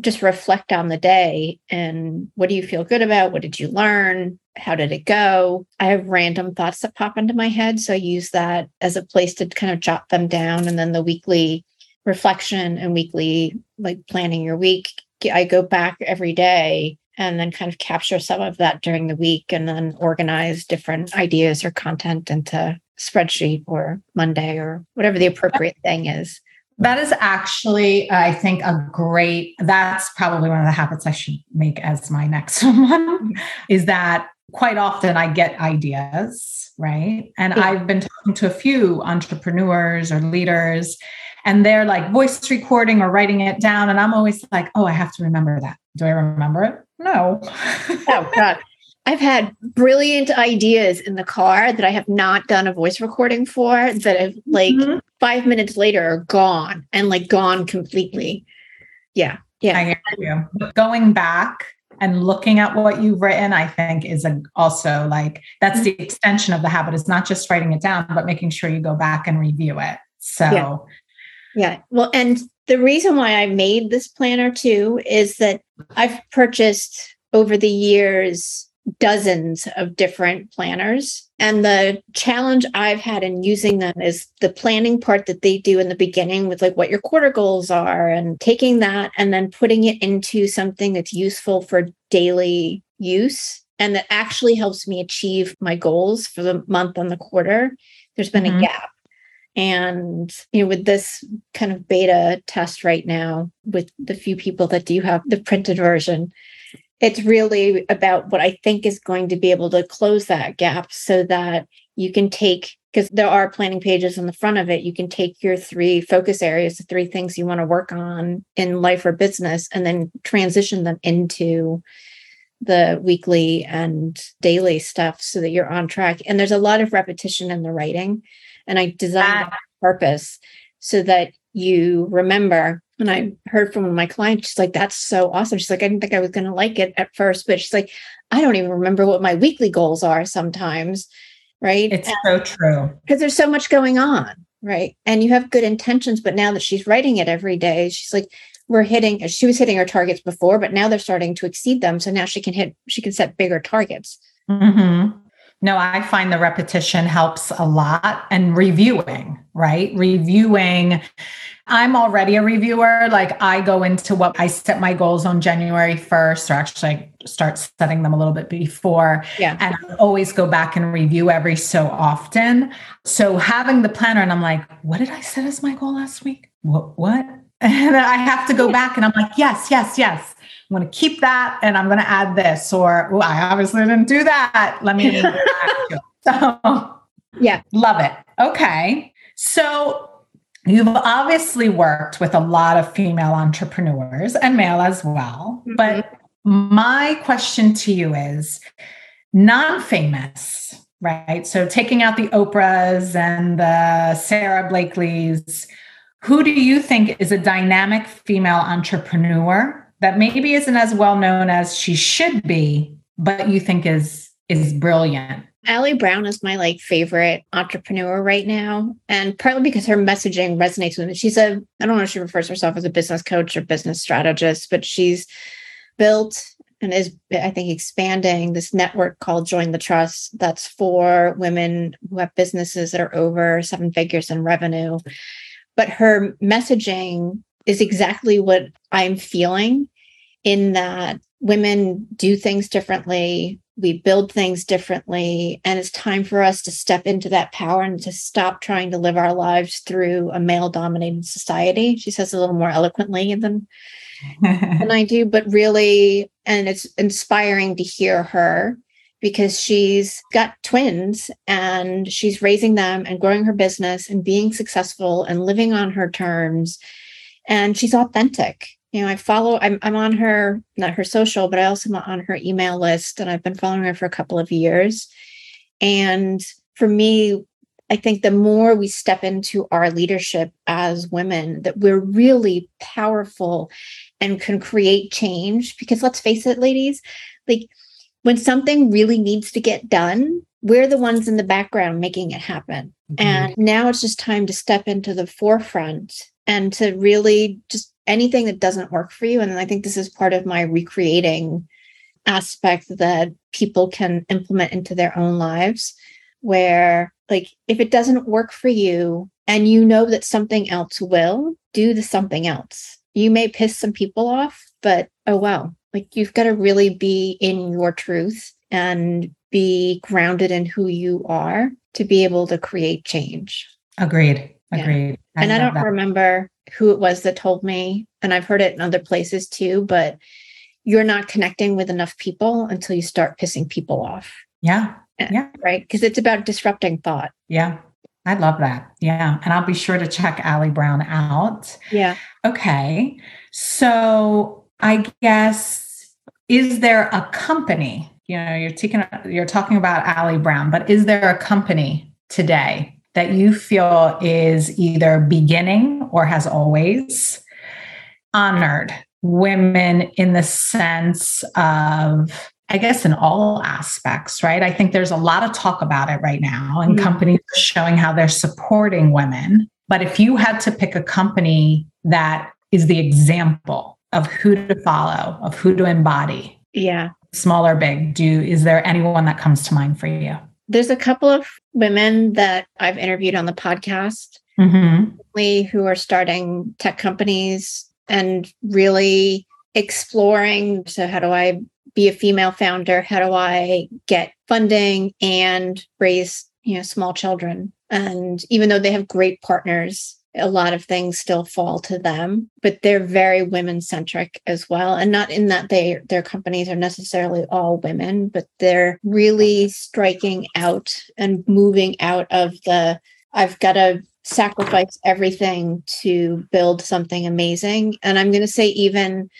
just 0.00 0.22
reflect 0.22 0.72
on 0.72 0.88
the 0.88 0.98
day 0.98 1.58
and 1.70 2.30
what 2.34 2.48
do 2.48 2.54
you 2.54 2.62
feel 2.62 2.84
good 2.84 3.02
about? 3.02 3.32
What 3.32 3.42
did 3.42 3.58
you 3.58 3.68
learn? 3.68 4.38
How 4.56 4.74
did 4.74 4.92
it 4.92 5.04
go? 5.04 5.66
I 5.80 5.86
have 5.86 6.06
random 6.06 6.54
thoughts 6.54 6.80
that 6.80 6.94
pop 6.94 7.16
into 7.18 7.34
my 7.34 7.48
head. 7.48 7.80
So 7.80 7.94
I 7.94 7.96
use 7.96 8.30
that 8.30 8.68
as 8.80 8.96
a 8.96 9.04
place 9.04 9.34
to 9.34 9.46
kind 9.46 9.72
of 9.72 9.80
jot 9.80 10.08
them 10.10 10.28
down. 10.28 10.68
And 10.68 10.78
then 10.78 10.92
the 10.92 11.02
weekly 11.02 11.64
reflection 12.04 12.78
and 12.78 12.92
weekly, 12.92 13.54
like 13.78 14.06
planning 14.06 14.42
your 14.42 14.56
week, 14.56 14.88
I 15.32 15.44
go 15.44 15.62
back 15.62 15.96
every 16.00 16.32
day 16.32 16.98
and 17.18 17.40
then 17.40 17.50
kind 17.50 17.72
of 17.72 17.78
capture 17.78 18.18
some 18.18 18.40
of 18.40 18.58
that 18.58 18.82
during 18.82 19.06
the 19.06 19.16
week 19.16 19.46
and 19.50 19.68
then 19.68 19.96
organize 19.98 20.64
different 20.64 21.16
ideas 21.16 21.64
or 21.64 21.70
content 21.70 22.30
into 22.30 22.78
spreadsheet 22.98 23.64
or 23.66 24.00
Monday 24.14 24.58
or 24.58 24.84
whatever 24.94 25.18
the 25.18 25.26
appropriate 25.26 25.76
thing 25.82 26.06
is. 26.06 26.40
That 26.78 26.98
is 26.98 27.12
actually, 27.20 28.10
I 28.10 28.34
think, 28.34 28.62
a 28.62 28.86
great, 28.92 29.54
that's 29.60 30.10
probably 30.14 30.50
one 30.50 30.60
of 30.60 30.66
the 30.66 30.72
habits 30.72 31.06
I 31.06 31.10
should 31.10 31.38
make 31.54 31.80
as 31.80 32.10
my 32.10 32.26
next 32.26 32.62
one 32.62 33.34
is 33.70 33.86
that 33.86 34.28
quite 34.52 34.76
often 34.76 35.16
I 35.16 35.32
get 35.32 35.58
ideas, 35.58 36.70
right? 36.76 37.32
And 37.38 37.54
yeah. 37.56 37.66
I've 37.66 37.86
been 37.86 38.00
talking 38.00 38.34
to 38.34 38.46
a 38.46 38.50
few 38.50 39.02
entrepreneurs 39.02 40.12
or 40.12 40.20
leaders, 40.20 40.98
and 41.46 41.64
they're 41.64 41.84
like 41.84 42.10
voice 42.10 42.50
recording 42.50 43.00
or 43.00 43.10
writing 43.10 43.40
it 43.40 43.60
down. 43.60 43.88
And 43.88 43.98
I'm 43.98 44.12
always 44.12 44.44
like, 44.50 44.68
oh, 44.74 44.84
I 44.84 44.90
have 44.90 45.14
to 45.14 45.22
remember 45.22 45.58
that. 45.60 45.78
Do 45.96 46.04
I 46.04 46.10
remember 46.10 46.64
it? 46.64 46.74
No. 46.98 47.40
oh, 47.44 48.30
God. 48.34 48.58
I've 49.06 49.20
had 49.20 49.56
brilliant 49.60 50.36
ideas 50.36 50.98
in 50.98 51.14
the 51.14 51.22
car 51.22 51.72
that 51.72 51.84
I 51.84 51.90
have 51.90 52.08
not 52.08 52.48
done 52.48 52.66
a 52.66 52.72
voice 52.72 53.00
recording 53.00 53.46
for 53.46 53.92
that 53.92 54.20
have 54.20 54.34
like 54.48 54.74
mm-hmm. 54.74 54.98
five 55.20 55.46
minutes 55.46 55.76
later 55.76 56.02
are 56.02 56.24
gone 56.24 56.84
and 56.92 57.08
like 57.08 57.28
gone 57.28 57.64
completely. 57.64 58.44
Yeah. 59.14 59.38
Yeah. 59.60 59.78
I 59.78 59.84
hear 59.84 60.02
you. 60.18 60.48
But 60.54 60.74
going 60.74 61.12
back 61.12 61.64
and 62.00 62.24
looking 62.24 62.58
at 62.58 62.74
what 62.74 63.00
you've 63.00 63.22
written, 63.22 63.52
I 63.52 63.68
think 63.68 64.04
is 64.04 64.24
a, 64.24 64.42
also 64.56 65.06
like 65.06 65.44
that's 65.60 65.82
the 65.82 65.98
extension 66.02 66.52
of 66.52 66.62
the 66.62 66.68
habit 66.68 66.92
is 66.92 67.06
not 67.06 67.24
just 67.24 67.48
writing 67.48 67.72
it 67.72 67.80
down, 67.80 68.08
but 68.12 68.26
making 68.26 68.50
sure 68.50 68.68
you 68.68 68.80
go 68.80 68.96
back 68.96 69.28
and 69.28 69.38
review 69.38 69.78
it. 69.78 69.98
So, 70.18 70.44
yeah. 70.50 70.76
Yeah. 71.56 71.80
Well, 71.90 72.10
and 72.14 72.38
the 72.68 72.78
reason 72.78 73.16
why 73.16 73.34
I 73.34 73.46
made 73.46 73.90
this 73.90 74.06
planner 74.06 74.52
too 74.52 75.00
is 75.06 75.38
that 75.38 75.62
I've 75.96 76.18
purchased 76.30 77.16
over 77.32 77.56
the 77.56 77.68
years 77.68 78.68
dozens 79.00 79.66
of 79.76 79.96
different 79.96 80.52
planners. 80.52 81.28
And 81.38 81.64
the 81.64 82.00
challenge 82.14 82.64
I've 82.74 83.00
had 83.00 83.24
in 83.24 83.42
using 83.42 83.78
them 83.78 84.00
is 84.00 84.26
the 84.40 84.48
planning 84.48 85.00
part 85.00 85.26
that 85.26 85.42
they 85.42 85.58
do 85.58 85.80
in 85.80 85.88
the 85.88 85.96
beginning 85.96 86.46
with 86.46 86.62
like 86.62 86.76
what 86.76 86.88
your 86.88 87.00
quarter 87.00 87.30
goals 87.30 87.70
are 87.70 88.08
and 88.08 88.40
taking 88.40 88.78
that 88.78 89.10
and 89.18 89.34
then 89.34 89.50
putting 89.50 89.84
it 89.84 90.00
into 90.00 90.46
something 90.46 90.92
that's 90.92 91.12
useful 91.12 91.62
for 91.62 91.88
daily 92.10 92.82
use 92.98 93.64
and 93.78 93.94
that 93.94 94.06
actually 94.08 94.54
helps 94.54 94.88
me 94.88 95.00
achieve 95.00 95.54
my 95.60 95.76
goals 95.76 96.26
for 96.26 96.42
the 96.42 96.62
month 96.66 96.96
and 96.96 97.10
the 97.10 97.16
quarter. 97.16 97.72
There's 98.14 98.30
been 98.30 98.44
mm-hmm. 98.44 98.58
a 98.58 98.62
gap. 98.62 98.90
And 99.56 100.30
you 100.52 100.62
know, 100.62 100.68
with 100.68 100.84
this 100.84 101.24
kind 101.54 101.72
of 101.72 101.88
beta 101.88 102.42
test 102.46 102.84
right 102.84 103.06
now, 103.06 103.50
with 103.64 103.90
the 103.98 104.14
few 104.14 104.36
people 104.36 104.66
that 104.68 104.84
do 104.84 105.00
have 105.00 105.22
the 105.26 105.40
printed 105.40 105.78
version, 105.78 106.30
it's 107.00 107.22
really 107.22 107.86
about 107.88 108.30
what 108.30 108.40
I 108.40 108.58
think 108.62 108.86
is 108.86 108.98
going 108.98 109.28
to 109.30 109.36
be 109.36 109.50
able 109.50 109.70
to 109.70 109.82
close 109.82 110.26
that 110.26 110.58
gap 110.58 110.92
so 110.92 111.22
that 111.24 111.66
you 111.96 112.12
can 112.12 112.30
take 112.30 112.76
because 112.92 113.08
there 113.10 113.28
are 113.28 113.50
planning 113.50 113.80
pages 113.80 114.16
on 114.16 114.24
the 114.24 114.32
front 114.32 114.56
of 114.56 114.70
it. 114.70 114.82
You 114.82 114.94
can 114.94 115.08
take 115.08 115.42
your 115.42 115.56
three 115.56 116.00
focus 116.00 116.40
areas 116.40 116.78
the 116.78 116.84
three 116.84 117.06
things 117.06 117.36
you 117.36 117.44
want 117.44 117.60
to 117.60 117.66
work 117.66 117.92
on 117.92 118.44
in 118.56 118.80
life 118.80 119.04
or 119.04 119.12
business 119.12 119.68
and 119.72 119.84
then 119.84 120.10
transition 120.24 120.84
them 120.84 120.98
into 121.02 121.82
the 122.62 122.98
weekly 123.02 123.64
and 123.64 124.18
daily 124.40 124.78
stuff 124.78 125.20
so 125.20 125.42
that 125.42 125.50
you're 125.50 125.70
on 125.70 125.88
track. 125.88 126.20
And 126.26 126.40
there's 126.40 126.52
a 126.52 126.58
lot 126.58 126.80
of 126.80 126.94
repetition 126.94 127.50
in 127.50 127.62
the 127.62 127.72
writing 127.72 128.22
and 128.66 128.78
i 128.78 128.94
designed 128.98 129.50
that 129.50 129.58
purpose 129.80 130.38
so 130.78 131.02
that 131.02 131.32
you 131.52 132.06
remember 132.10 132.82
and 132.98 133.10
I 133.10 133.32
heard 133.46 133.72
from 133.72 133.82
one 133.82 133.90
of 133.90 133.96
my 133.96 134.06
clients, 134.06 134.48
she's 134.48 134.58
like, 134.58 134.72
that's 134.72 134.96
so 134.96 135.30
awesome. 135.30 135.58
She's 135.58 135.70
like, 135.70 135.82
I 135.82 135.88
didn't 135.88 136.00
think 136.00 136.14
I 136.14 136.20
was 136.20 136.30
going 136.30 136.46
to 136.46 136.54
like 136.54 136.78
it 136.78 136.94
at 136.96 137.14
first, 137.14 137.46
but 137.46 137.60
she's 137.60 137.72
like, 137.72 137.90
I 138.30 138.40
don't 138.40 138.56
even 138.56 138.70
remember 138.70 139.06
what 139.06 139.22
my 139.22 139.34
weekly 139.34 139.70
goals 139.70 140.02
are 140.02 140.24
sometimes. 140.24 141.06
Right. 141.60 141.92
It's 141.92 142.08
and, 142.08 142.16
so 142.24 142.40
true. 142.40 142.98
Because 143.02 143.20
there's 143.20 143.36
so 143.36 143.50
much 143.50 143.68
going 143.68 143.98
on. 143.98 144.34
Right. 144.62 144.96
And 145.04 145.22
you 145.22 145.30
have 145.30 145.50
good 145.50 145.64
intentions, 145.64 146.20
but 146.20 146.34
now 146.34 146.52
that 146.52 146.62
she's 146.62 146.86
writing 146.86 147.18
it 147.18 147.28
every 147.28 147.56
day, 147.56 147.90
she's 147.90 148.12
like, 148.12 148.32
we're 148.68 148.82
hitting, 148.82 149.24
she 149.28 149.46
was 149.46 149.58
hitting 149.58 149.76
her 149.76 149.84
targets 149.84 150.20
before, 150.20 150.58
but 150.58 150.72
now 150.72 150.88
they're 150.88 150.98
starting 150.98 151.34
to 151.36 151.46
exceed 151.46 151.82
them. 151.82 152.00
So 152.00 152.10
now 152.10 152.24
she 152.24 152.40
can 152.40 152.52
hit, 152.52 152.74
she 152.88 153.02
can 153.02 153.12
set 153.12 153.36
bigger 153.36 153.60
targets. 153.60 154.18
Mm-hmm. 154.50 155.18
No, 155.62 155.76
I 155.78 156.02
find 156.02 156.32
the 156.32 156.38
repetition 156.38 157.06
helps 157.06 157.50
a 157.50 157.64
lot 157.64 158.26
and 158.30 158.56
reviewing, 158.56 159.38
right? 159.54 159.92
Reviewing 159.96 161.00
I'm 161.68 161.96
already 161.96 162.36
a 162.36 162.42
reviewer. 162.42 163.08
Like 163.10 163.40
I 163.42 163.60
go 163.60 163.82
into 163.82 164.14
what 164.14 164.38
I 164.38 164.46
set 164.46 164.80
my 164.80 164.94
goals 164.94 165.26
on 165.26 165.40
January 165.40 165.94
1st, 165.94 166.50
or 166.50 166.52
actually 166.52 166.88
I 166.90 167.12
start 167.26 167.58
setting 167.58 168.02
them 168.02 168.14
a 168.14 168.16
little 168.16 168.32
bit 168.32 168.48
before. 168.48 169.24
Yeah. 169.38 169.56
And 169.58 169.74
I 169.74 169.94
always 169.94 170.32
go 170.32 170.46
back 170.46 170.76
and 170.76 170.92
review 170.92 171.28
every 171.28 171.56
so 171.56 171.88
often. 171.88 172.72
So 173.04 173.36
having 173.38 173.82
the 173.82 173.88
planner, 173.88 174.20
and 174.20 174.30
I'm 174.30 174.42
like, 174.42 174.62
what 174.82 174.98
did 174.98 175.10
I 175.10 175.20
set 175.20 175.44
as 175.44 175.62
my 175.62 175.74
goal 175.74 175.96
last 175.96 176.24
week? 176.24 176.50
What? 176.62 176.96
what? 176.98 177.26
And 177.62 177.96
I 177.96 178.16
have 178.16 178.46
to 178.48 178.54
go 178.54 178.70
back 178.70 178.98
and 178.98 179.04
I'm 179.06 179.14
like, 179.16 179.32
yes, 179.38 179.70
yes, 179.70 179.96
yes. 179.96 180.34
I'm 180.70 180.76
going 180.76 180.88
to 180.90 180.98
keep 180.98 181.20
that 181.20 181.58
and 181.62 181.76
I'm 181.76 181.86
going 181.86 181.98
to 181.98 182.08
add 182.08 182.36
this. 182.36 182.72
Or 182.72 183.14
I 183.22 183.42
obviously 183.42 183.82
didn't 183.82 184.08
do 184.08 184.24
that. 184.24 184.78
Let 184.82 184.96
me. 184.96 185.20
so, 186.22 186.98
yeah. 187.40 187.62
Love 187.72 188.00
it. 188.00 188.12
Okay. 188.40 189.12
So 189.36 190.10
You've 190.66 190.88
obviously 190.88 191.68
worked 191.68 192.18
with 192.18 192.34
a 192.34 192.40
lot 192.40 192.76
of 192.76 192.92
female 192.92 193.32
entrepreneurs 193.34 194.34
and 194.34 194.56
male 194.56 194.80
as 194.80 195.04
well. 195.04 195.62
Mm-hmm. 195.64 195.76
But 195.76 196.12
my 196.44 197.20
question 197.22 197.72
to 197.74 197.92
you 197.92 198.14
is 198.14 198.60
non 199.32 199.80
famous, 199.80 200.84
right? 201.00 201.46
So 201.46 201.68
taking 201.68 202.02
out 202.02 202.16
the 202.16 202.28
Oprahs 202.28 203.14
and 203.14 203.60
the 203.60 204.16
Sara 204.16 204.68
Blakely's, 204.68 205.68
who 206.24 206.42
do 206.42 206.50
you 206.50 206.82
think 206.82 207.16
is 207.20 207.30
a 207.30 207.38
dynamic 207.38 208.08
female 208.08 208.58
entrepreneur 208.58 209.85
that 210.00 210.18
maybe 210.18 210.54
isn't 210.54 210.76
as 210.76 210.94
well 210.94 211.16
known 211.16 211.50
as 211.50 211.76
she 211.76 211.94
should 211.94 212.42
be, 212.42 212.96
but 213.18 213.48
you 213.48 213.60
think 213.60 213.86
is 213.86 214.30
is 214.48 214.72
brilliant? 214.74 215.44
Ali 215.68 215.94
Brown 215.94 216.26
is 216.26 216.42
my 216.42 216.56
like 216.56 216.78
favorite 216.78 217.42
entrepreneur 217.52 218.22
right 218.22 218.46
now. 218.46 218.94
And 219.08 219.36
partly 219.38 219.62
because 219.62 219.86
her 219.86 219.96
messaging 219.96 220.56
resonates 220.56 220.96
with 220.98 221.08
me. 221.08 221.14
She's 221.14 221.36
a, 221.36 221.60
I 221.80 221.86
don't 221.86 221.96
know 221.96 222.02
if 222.02 222.10
she 222.10 222.20
refers 222.20 222.48
herself 222.48 222.76
as 222.76 222.84
a 222.84 222.90
business 222.90 223.22
coach 223.22 223.56
or 223.56 223.62
business 223.62 224.00
strategist, 224.00 224.70
but 224.70 224.84
she's 224.84 225.26
built 225.98 226.44
and 226.80 226.92
is, 226.92 227.16
I 227.32 227.50
think, 227.50 227.70
expanding 227.70 228.52
this 228.52 228.74
network 228.74 229.18
called 229.18 229.46
Join 229.46 229.72
the 229.72 229.78
Trust 229.78 230.38
that's 230.38 230.68
for 230.68 231.34
women 231.38 231.96
who 232.10 232.18
have 232.18 232.34
businesses 232.34 232.92
that 232.92 233.00
are 233.00 233.14
over 233.14 233.62
seven 233.62 233.92
figures 233.92 234.30
in 234.30 234.42
revenue. 234.42 234.98
But 235.74 235.88
her 235.88 236.36
messaging 236.42 237.42
is 237.66 237.80
exactly 237.80 238.40
what 238.40 238.68
I'm 238.92 239.16
feeling 239.16 239.88
in 240.44 240.72
that 240.72 241.20
women 241.40 242.06
do 242.16 242.36
things 242.36 242.68
differently 242.68 243.60
we 243.76 244.00
build 244.00 244.32
things 244.32 244.64
differently. 244.64 245.60
And 245.64 245.78
it's 245.78 245.90
time 245.90 246.24
for 246.24 246.42
us 246.42 246.62
to 246.62 246.70
step 246.70 247.06
into 247.06 247.28
that 247.28 247.52
power 247.52 247.82
and 247.82 248.02
to 248.02 248.12
stop 248.12 248.60
trying 248.60 248.90
to 248.90 248.98
live 248.98 249.16
our 249.16 249.34
lives 249.34 249.80
through 249.80 250.30
a 250.30 250.40
male 250.40 250.70
dominated 250.70 251.26
society. 251.26 251.96
She 251.96 252.10
says 252.10 252.32
a 252.32 252.40
little 252.40 252.54
more 252.54 252.70
eloquently 252.70 253.34
than, 253.34 253.66
than 254.40 254.90
I 254.90 255.04
do, 255.04 255.26
but 255.26 255.46
really, 255.48 256.30
and 256.46 256.68
it's 256.68 256.86
inspiring 256.94 257.76
to 257.76 257.82
hear 257.82 258.22
her 258.22 258.78
because 259.20 259.60
she's 259.60 260.22
got 260.32 260.54
twins 260.62 261.30
and 261.46 262.10
she's 262.10 262.42
raising 262.42 262.76
them 262.76 263.04
and 263.06 263.20
growing 263.20 263.44
her 263.44 263.52
business 263.52 264.08
and 264.08 264.24
being 264.24 264.52
successful 264.52 265.24
and 265.24 265.44
living 265.44 265.72
on 265.72 265.90
her 265.92 266.10
terms. 266.10 266.78
And 267.48 267.76
she's 267.76 267.94
authentic 267.94 268.68
you 268.96 269.02
know, 269.02 269.08
I 269.08 269.16
follow, 269.16 269.58
I'm, 269.60 269.78
I'm 269.82 269.94
on 269.94 270.12
her, 270.12 270.62
not 270.78 270.94
her 270.94 271.04
social, 271.04 271.48
but 271.48 271.58
I 271.58 271.64
also 271.64 271.90
am 271.90 271.96
on 271.96 272.20
her 272.20 272.36
email 272.36 272.78
list 272.78 273.20
and 273.20 273.28
I've 273.28 273.42
been 273.42 273.54
following 273.54 273.84
her 273.84 273.92
for 273.92 274.06
a 274.06 274.10
couple 274.10 274.38
of 274.38 274.50
years. 274.50 275.08
And 275.82 276.40
for 276.76 276.88
me, 276.88 277.44
I 277.90 277.96
think 277.96 278.22
the 278.22 278.30
more 278.30 278.74
we 278.74 278.88
step 278.88 279.22
into 279.22 279.68
our 279.70 279.90
leadership 279.90 280.50
as 280.66 281.08
women, 281.08 281.60
that 281.62 281.76
we're 281.76 282.00
really 282.00 282.70
powerful 282.80 283.70
and 284.18 284.40
can 284.40 284.58
create 284.58 285.12
change. 285.12 285.76
Because 285.76 286.02
let's 286.02 286.18
face 286.18 286.46
it, 286.46 286.58
ladies, 286.58 287.02
like 287.46 287.68
when 288.22 288.38
something 288.38 288.90
really 288.90 289.18
needs 289.18 289.52
to 289.52 289.60
get 289.60 289.90
done, 289.90 290.40
we're 290.62 290.88
the 290.88 290.96
ones 290.96 291.28
in 291.28 291.36
the 291.36 291.44
background 291.44 292.00
making 292.00 292.30
it 292.30 292.40
happen. 292.40 292.94
Mm-hmm. 293.12 293.26
And 293.26 293.54
now 293.58 293.90
it's 293.90 294.00
just 294.00 294.18
time 294.18 294.46
to 294.46 294.54
step 294.54 294.88
into 294.88 295.12
the 295.12 295.26
forefront 295.26 296.14
and 296.46 296.72
to 296.74 296.94
really 296.96 297.60
just 297.68 297.92
anything 298.06 298.46
that 298.46 298.60
doesn't 298.60 298.92
work 298.92 299.10
for 299.10 299.26
you. 299.26 299.40
And 299.40 299.58
I 299.58 299.64
think 299.64 299.82
this 299.82 299.96
is 299.96 300.08
part 300.08 300.32
of 300.32 300.46
my 300.46 300.62
recreating 300.62 301.66
aspect 302.26 302.86
that 302.98 303.32
people 303.52 303.88
can 303.88 304.24
implement 304.28 304.72
into 304.72 304.94
their 304.94 305.16
own 305.16 305.38
lives, 305.38 305.94
where, 306.40 307.12
like, 307.30 307.48
if 307.68 307.80
it 307.80 307.90
doesn't 307.90 308.28
work 308.28 308.52
for 308.52 308.68
you 308.68 309.30
and 309.46 309.68
you 309.68 309.84
know 309.84 310.06
that 310.06 310.24
something 310.24 310.70
else 310.70 311.00
will, 311.00 311.54
do 311.72 311.94
the 311.94 312.02
something 312.02 312.46
else. 312.46 312.98
You 313.14 313.30
may 313.30 313.48
piss 313.48 313.78
some 313.78 313.92
people 313.92 314.26
off, 314.28 314.62
but 314.82 315.08
oh 315.26 315.36
well, 315.36 315.74
like, 315.94 316.14
you've 316.16 316.34
got 316.34 316.44
to 316.44 316.50
really 316.50 316.90
be 316.90 317.38
in 317.40 317.72
your 317.72 317.92
truth 317.92 318.52
and 318.70 319.34
be 319.50 320.00
grounded 320.02 320.50
in 320.50 320.66
who 320.66 320.88
you 320.88 321.24
are 321.28 321.70
to 321.94 322.04
be 322.04 322.24
able 322.24 322.46
to 322.48 322.58
create 322.58 323.04
change. 323.04 323.66
Agreed. 323.98 324.55
Agreed. 324.72 325.10
Yeah. 325.10 325.16
I 325.36 325.42
and 325.42 325.52
I 325.52 325.58
don't 325.58 325.74
that. 325.74 325.84
remember 325.84 326.50
who 326.76 326.90
it 326.90 326.98
was 326.98 327.22
that 327.22 327.36
told 327.36 327.62
me, 327.62 328.06
and 328.22 328.34
I've 328.34 328.44
heard 328.44 328.60
it 328.60 328.74
in 328.74 328.80
other 328.80 328.98
places 328.98 329.48
too, 329.48 329.82
but 329.82 330.18
you're 330.84 331.04
not 331.04 331.28
connecting 331.28 331.76
with 331.76 331.90
enough 331.90 332.16
people 332.18 332.66
until 332.66 332.96
you 332.96 333.02
start 333.02 333.38
pissing 333.38 333.68
people 333.68 334.02
off. 334.02 334.32
Yeah. 334.62 334.94
Eh, 335.18 335.28
yeah. 335.32 335.48
Right. 335.62 335.82
Because 335.82 336.02
it's 336.02 336.18
about 336.18 336.46
disrupting 336.46 336.98
thought. 336.98 337.32
Yeah. 337.48 337.78
I 338.24 338.34
love 338.34 338.58
that. 338.58 338.90
Yeah. 339.00 339.38
And 339.44 339.52
I'll 339.52 339.64
be 339.64 339.74
sure 339.74 339.98
to 339.98 340.06
check 340.06 340.40
Ali 340.44 340.70
Brown 340.70 341.02
out. 341.02 341.76
Yeah. 341.92 342.16
Okay. 342.44 343.18
So 343.52 344.64
I 344.80 345.06
guess, 345.22 346.14
is 346.48 346.80
there 346.80 347.08
a 347.12 347.28
company? 347.32 348.12
You 348.26 348.36
know, 348.38 348.56
you're 348.56 348.70
taking 348.70 349.04
you're 349.24 349.46
talking 349.46 349.76
about 349.76 350.18
Ali 350.18 350.38
Brown, 350.38 350.70
but 350.70 350.90
is 350.90 351.06
there 351.06 351.30
a 351.30 351.38
company 351.38 352.12
today 352.28 352.95
that 353.16 353.32
you 353.32 353.52
feel 353.52 354.16
is 354.20 354.78
either 354.78 355.20
beginning 355.20 356.08
or 356.12 356.26
has 356.26 356.46
always 356.46 357.42
honored 358.34 358.94
women 359.22 360.02
in 360.16 360.34
the 360.34 360.42
sense 360.42 361.42
of 361.56 362.30
I 362.68 362.78
guess 362.78 363.04
in 363.04 363.12
all 363.12 363.62
aspects, 363.62 364.42
right? 364.42 364.60
I 364.60 364.72
think 364.72 364.92
there's 364.92 365.12
a 365.12 365.16
lot 365.16 365.44
of 365.44 365.52
talk 365.52 365.82
about 365.82 366.10
it 366.10 366.20
right 366.20 366.40
now, 366.40 366.80
and 366.80 366.96
mm-hmm. 366.96 367.04
companies 367.04 367.38
are 367.38 367.60
showing 367.60 367.96
how 367.96 368.12
they're 368.12 368.28
supporting 368.28 369.12
women. 369.12 369.70
But 369.88 370.02
if 370.02 370.18
you 370.18 370.36
had 370.36 370.58
to 370.60 370.72
pick 370.72 370.96
a 370.96 371.02
company 371.02 371.86
that 372.02 372.50
is 372.72 372.88
the 372.88 372.98
example 372.98 373.98
of 374.12 374.26
who 374.26 374.56
to 374.56 374.74
follow, 374.82 375.38
of 375.42 375.54
who 375.54 375.76
to 375.76 375.84
embody, 375.84 376.60
yeah, 376.72 377.10
small 377.32 377.64
or 377.64 377.76
big, 377.76 378.14
do 378.14 378.42
is 378.42 378.64
there 378.64 378.84
anyone 378.84 379.26
that 379.26 379.38
comes 379.38 379.62
to 379.68 379.74
mind 379.74 380.00
for 380.00 380.08
you? 380.08 380.36
There's 380.68 380.90
a 380.90 380.96
couple 380.96 381.28
of 381.28 381.46
women 381.72 382.34
that 382.34 382.66
I've 382.80 382.98
interviewed 382.98 383.34
on 383.34 383.46
the 383.46 383.52
podcast 383.52 384.38
mm-hmm. 384.58 385.64
who 385.66 385.84
are 385.86 385.94
starting 385.94 386.74
tech 386.78 386.98
companies 386.98 387.88
and 388.08 388.52
really 388.62 389.46
exploring. 389.74 390.86
So, 390.86 391.06
how 391.06 391.20
do 391.20 391.30
I 391.30 391.60
be 391.94 392.08
a 392.08 392.12
female 392.12 392.52
founder? 392.52 393.02
How 393.02 393.20
do 393.20 393.32
I 393.32 393.88
get 394.06 394.32
funding 394.48 395.12
and 395.20 395.84
raise, 395.98 396.44
you 396.62 396.76
know, 396.76 396.82
small 396.82 397.14
children? 397.14 397.72
And 397.90 398.42
even 398.50 398.68
though 398.68 398.78
they 398.78 398.90
have 398.90 399.08
great 399.08 399.40
partners, 399.42 400.16
a 400.36 400.48
lot 400.48 400.72
of 400.72 400.84
things 400.84 401.18
still 401.18 401.44
fall 401.44 401.78
to 401.78 401.98
them 401.98 402.50
but 402.62 402.80
they're 402.82 403.04
very 403.04 403.42
women 403.42 403.80
centric 403.80 404.40
as 404.46 404.68
well. 404.68 404.94
And 404.94 405.12
not 405.12 405.30
in 405.30 405.46
that 405.46 405.68
they 405.68 406.00
their 406.08 406.22
companies 406.22 406.68
are 406.68 406.76
necessarily 406.76 407.44
all 407.50 407.78
women 407.78 408.28
but 408.28 408.46
they're 408.58 409.00
really 409.04 409.68
striking 409.68 410.46
out 410.54 410.94
and 411.16 411.44
moving 411.46 412.00
out 412.00 412.26
of 412.30 412.52
the 412.64 413.00
i've 413.32 413.58
got 413.60 413.74
to 413.74 414.02
sacrifice 414.24 414.98
everything 415.04 415.84
to 415.86 416.44
build 416.50 416.82
something 416.82 417.26
amazing. 417.26 417.94
And 418.02 418.18
i'm 418.18 418.30
going 418.30 418.42
to 418.42 418.48
say 418.48 418.66
even 418.68 419.30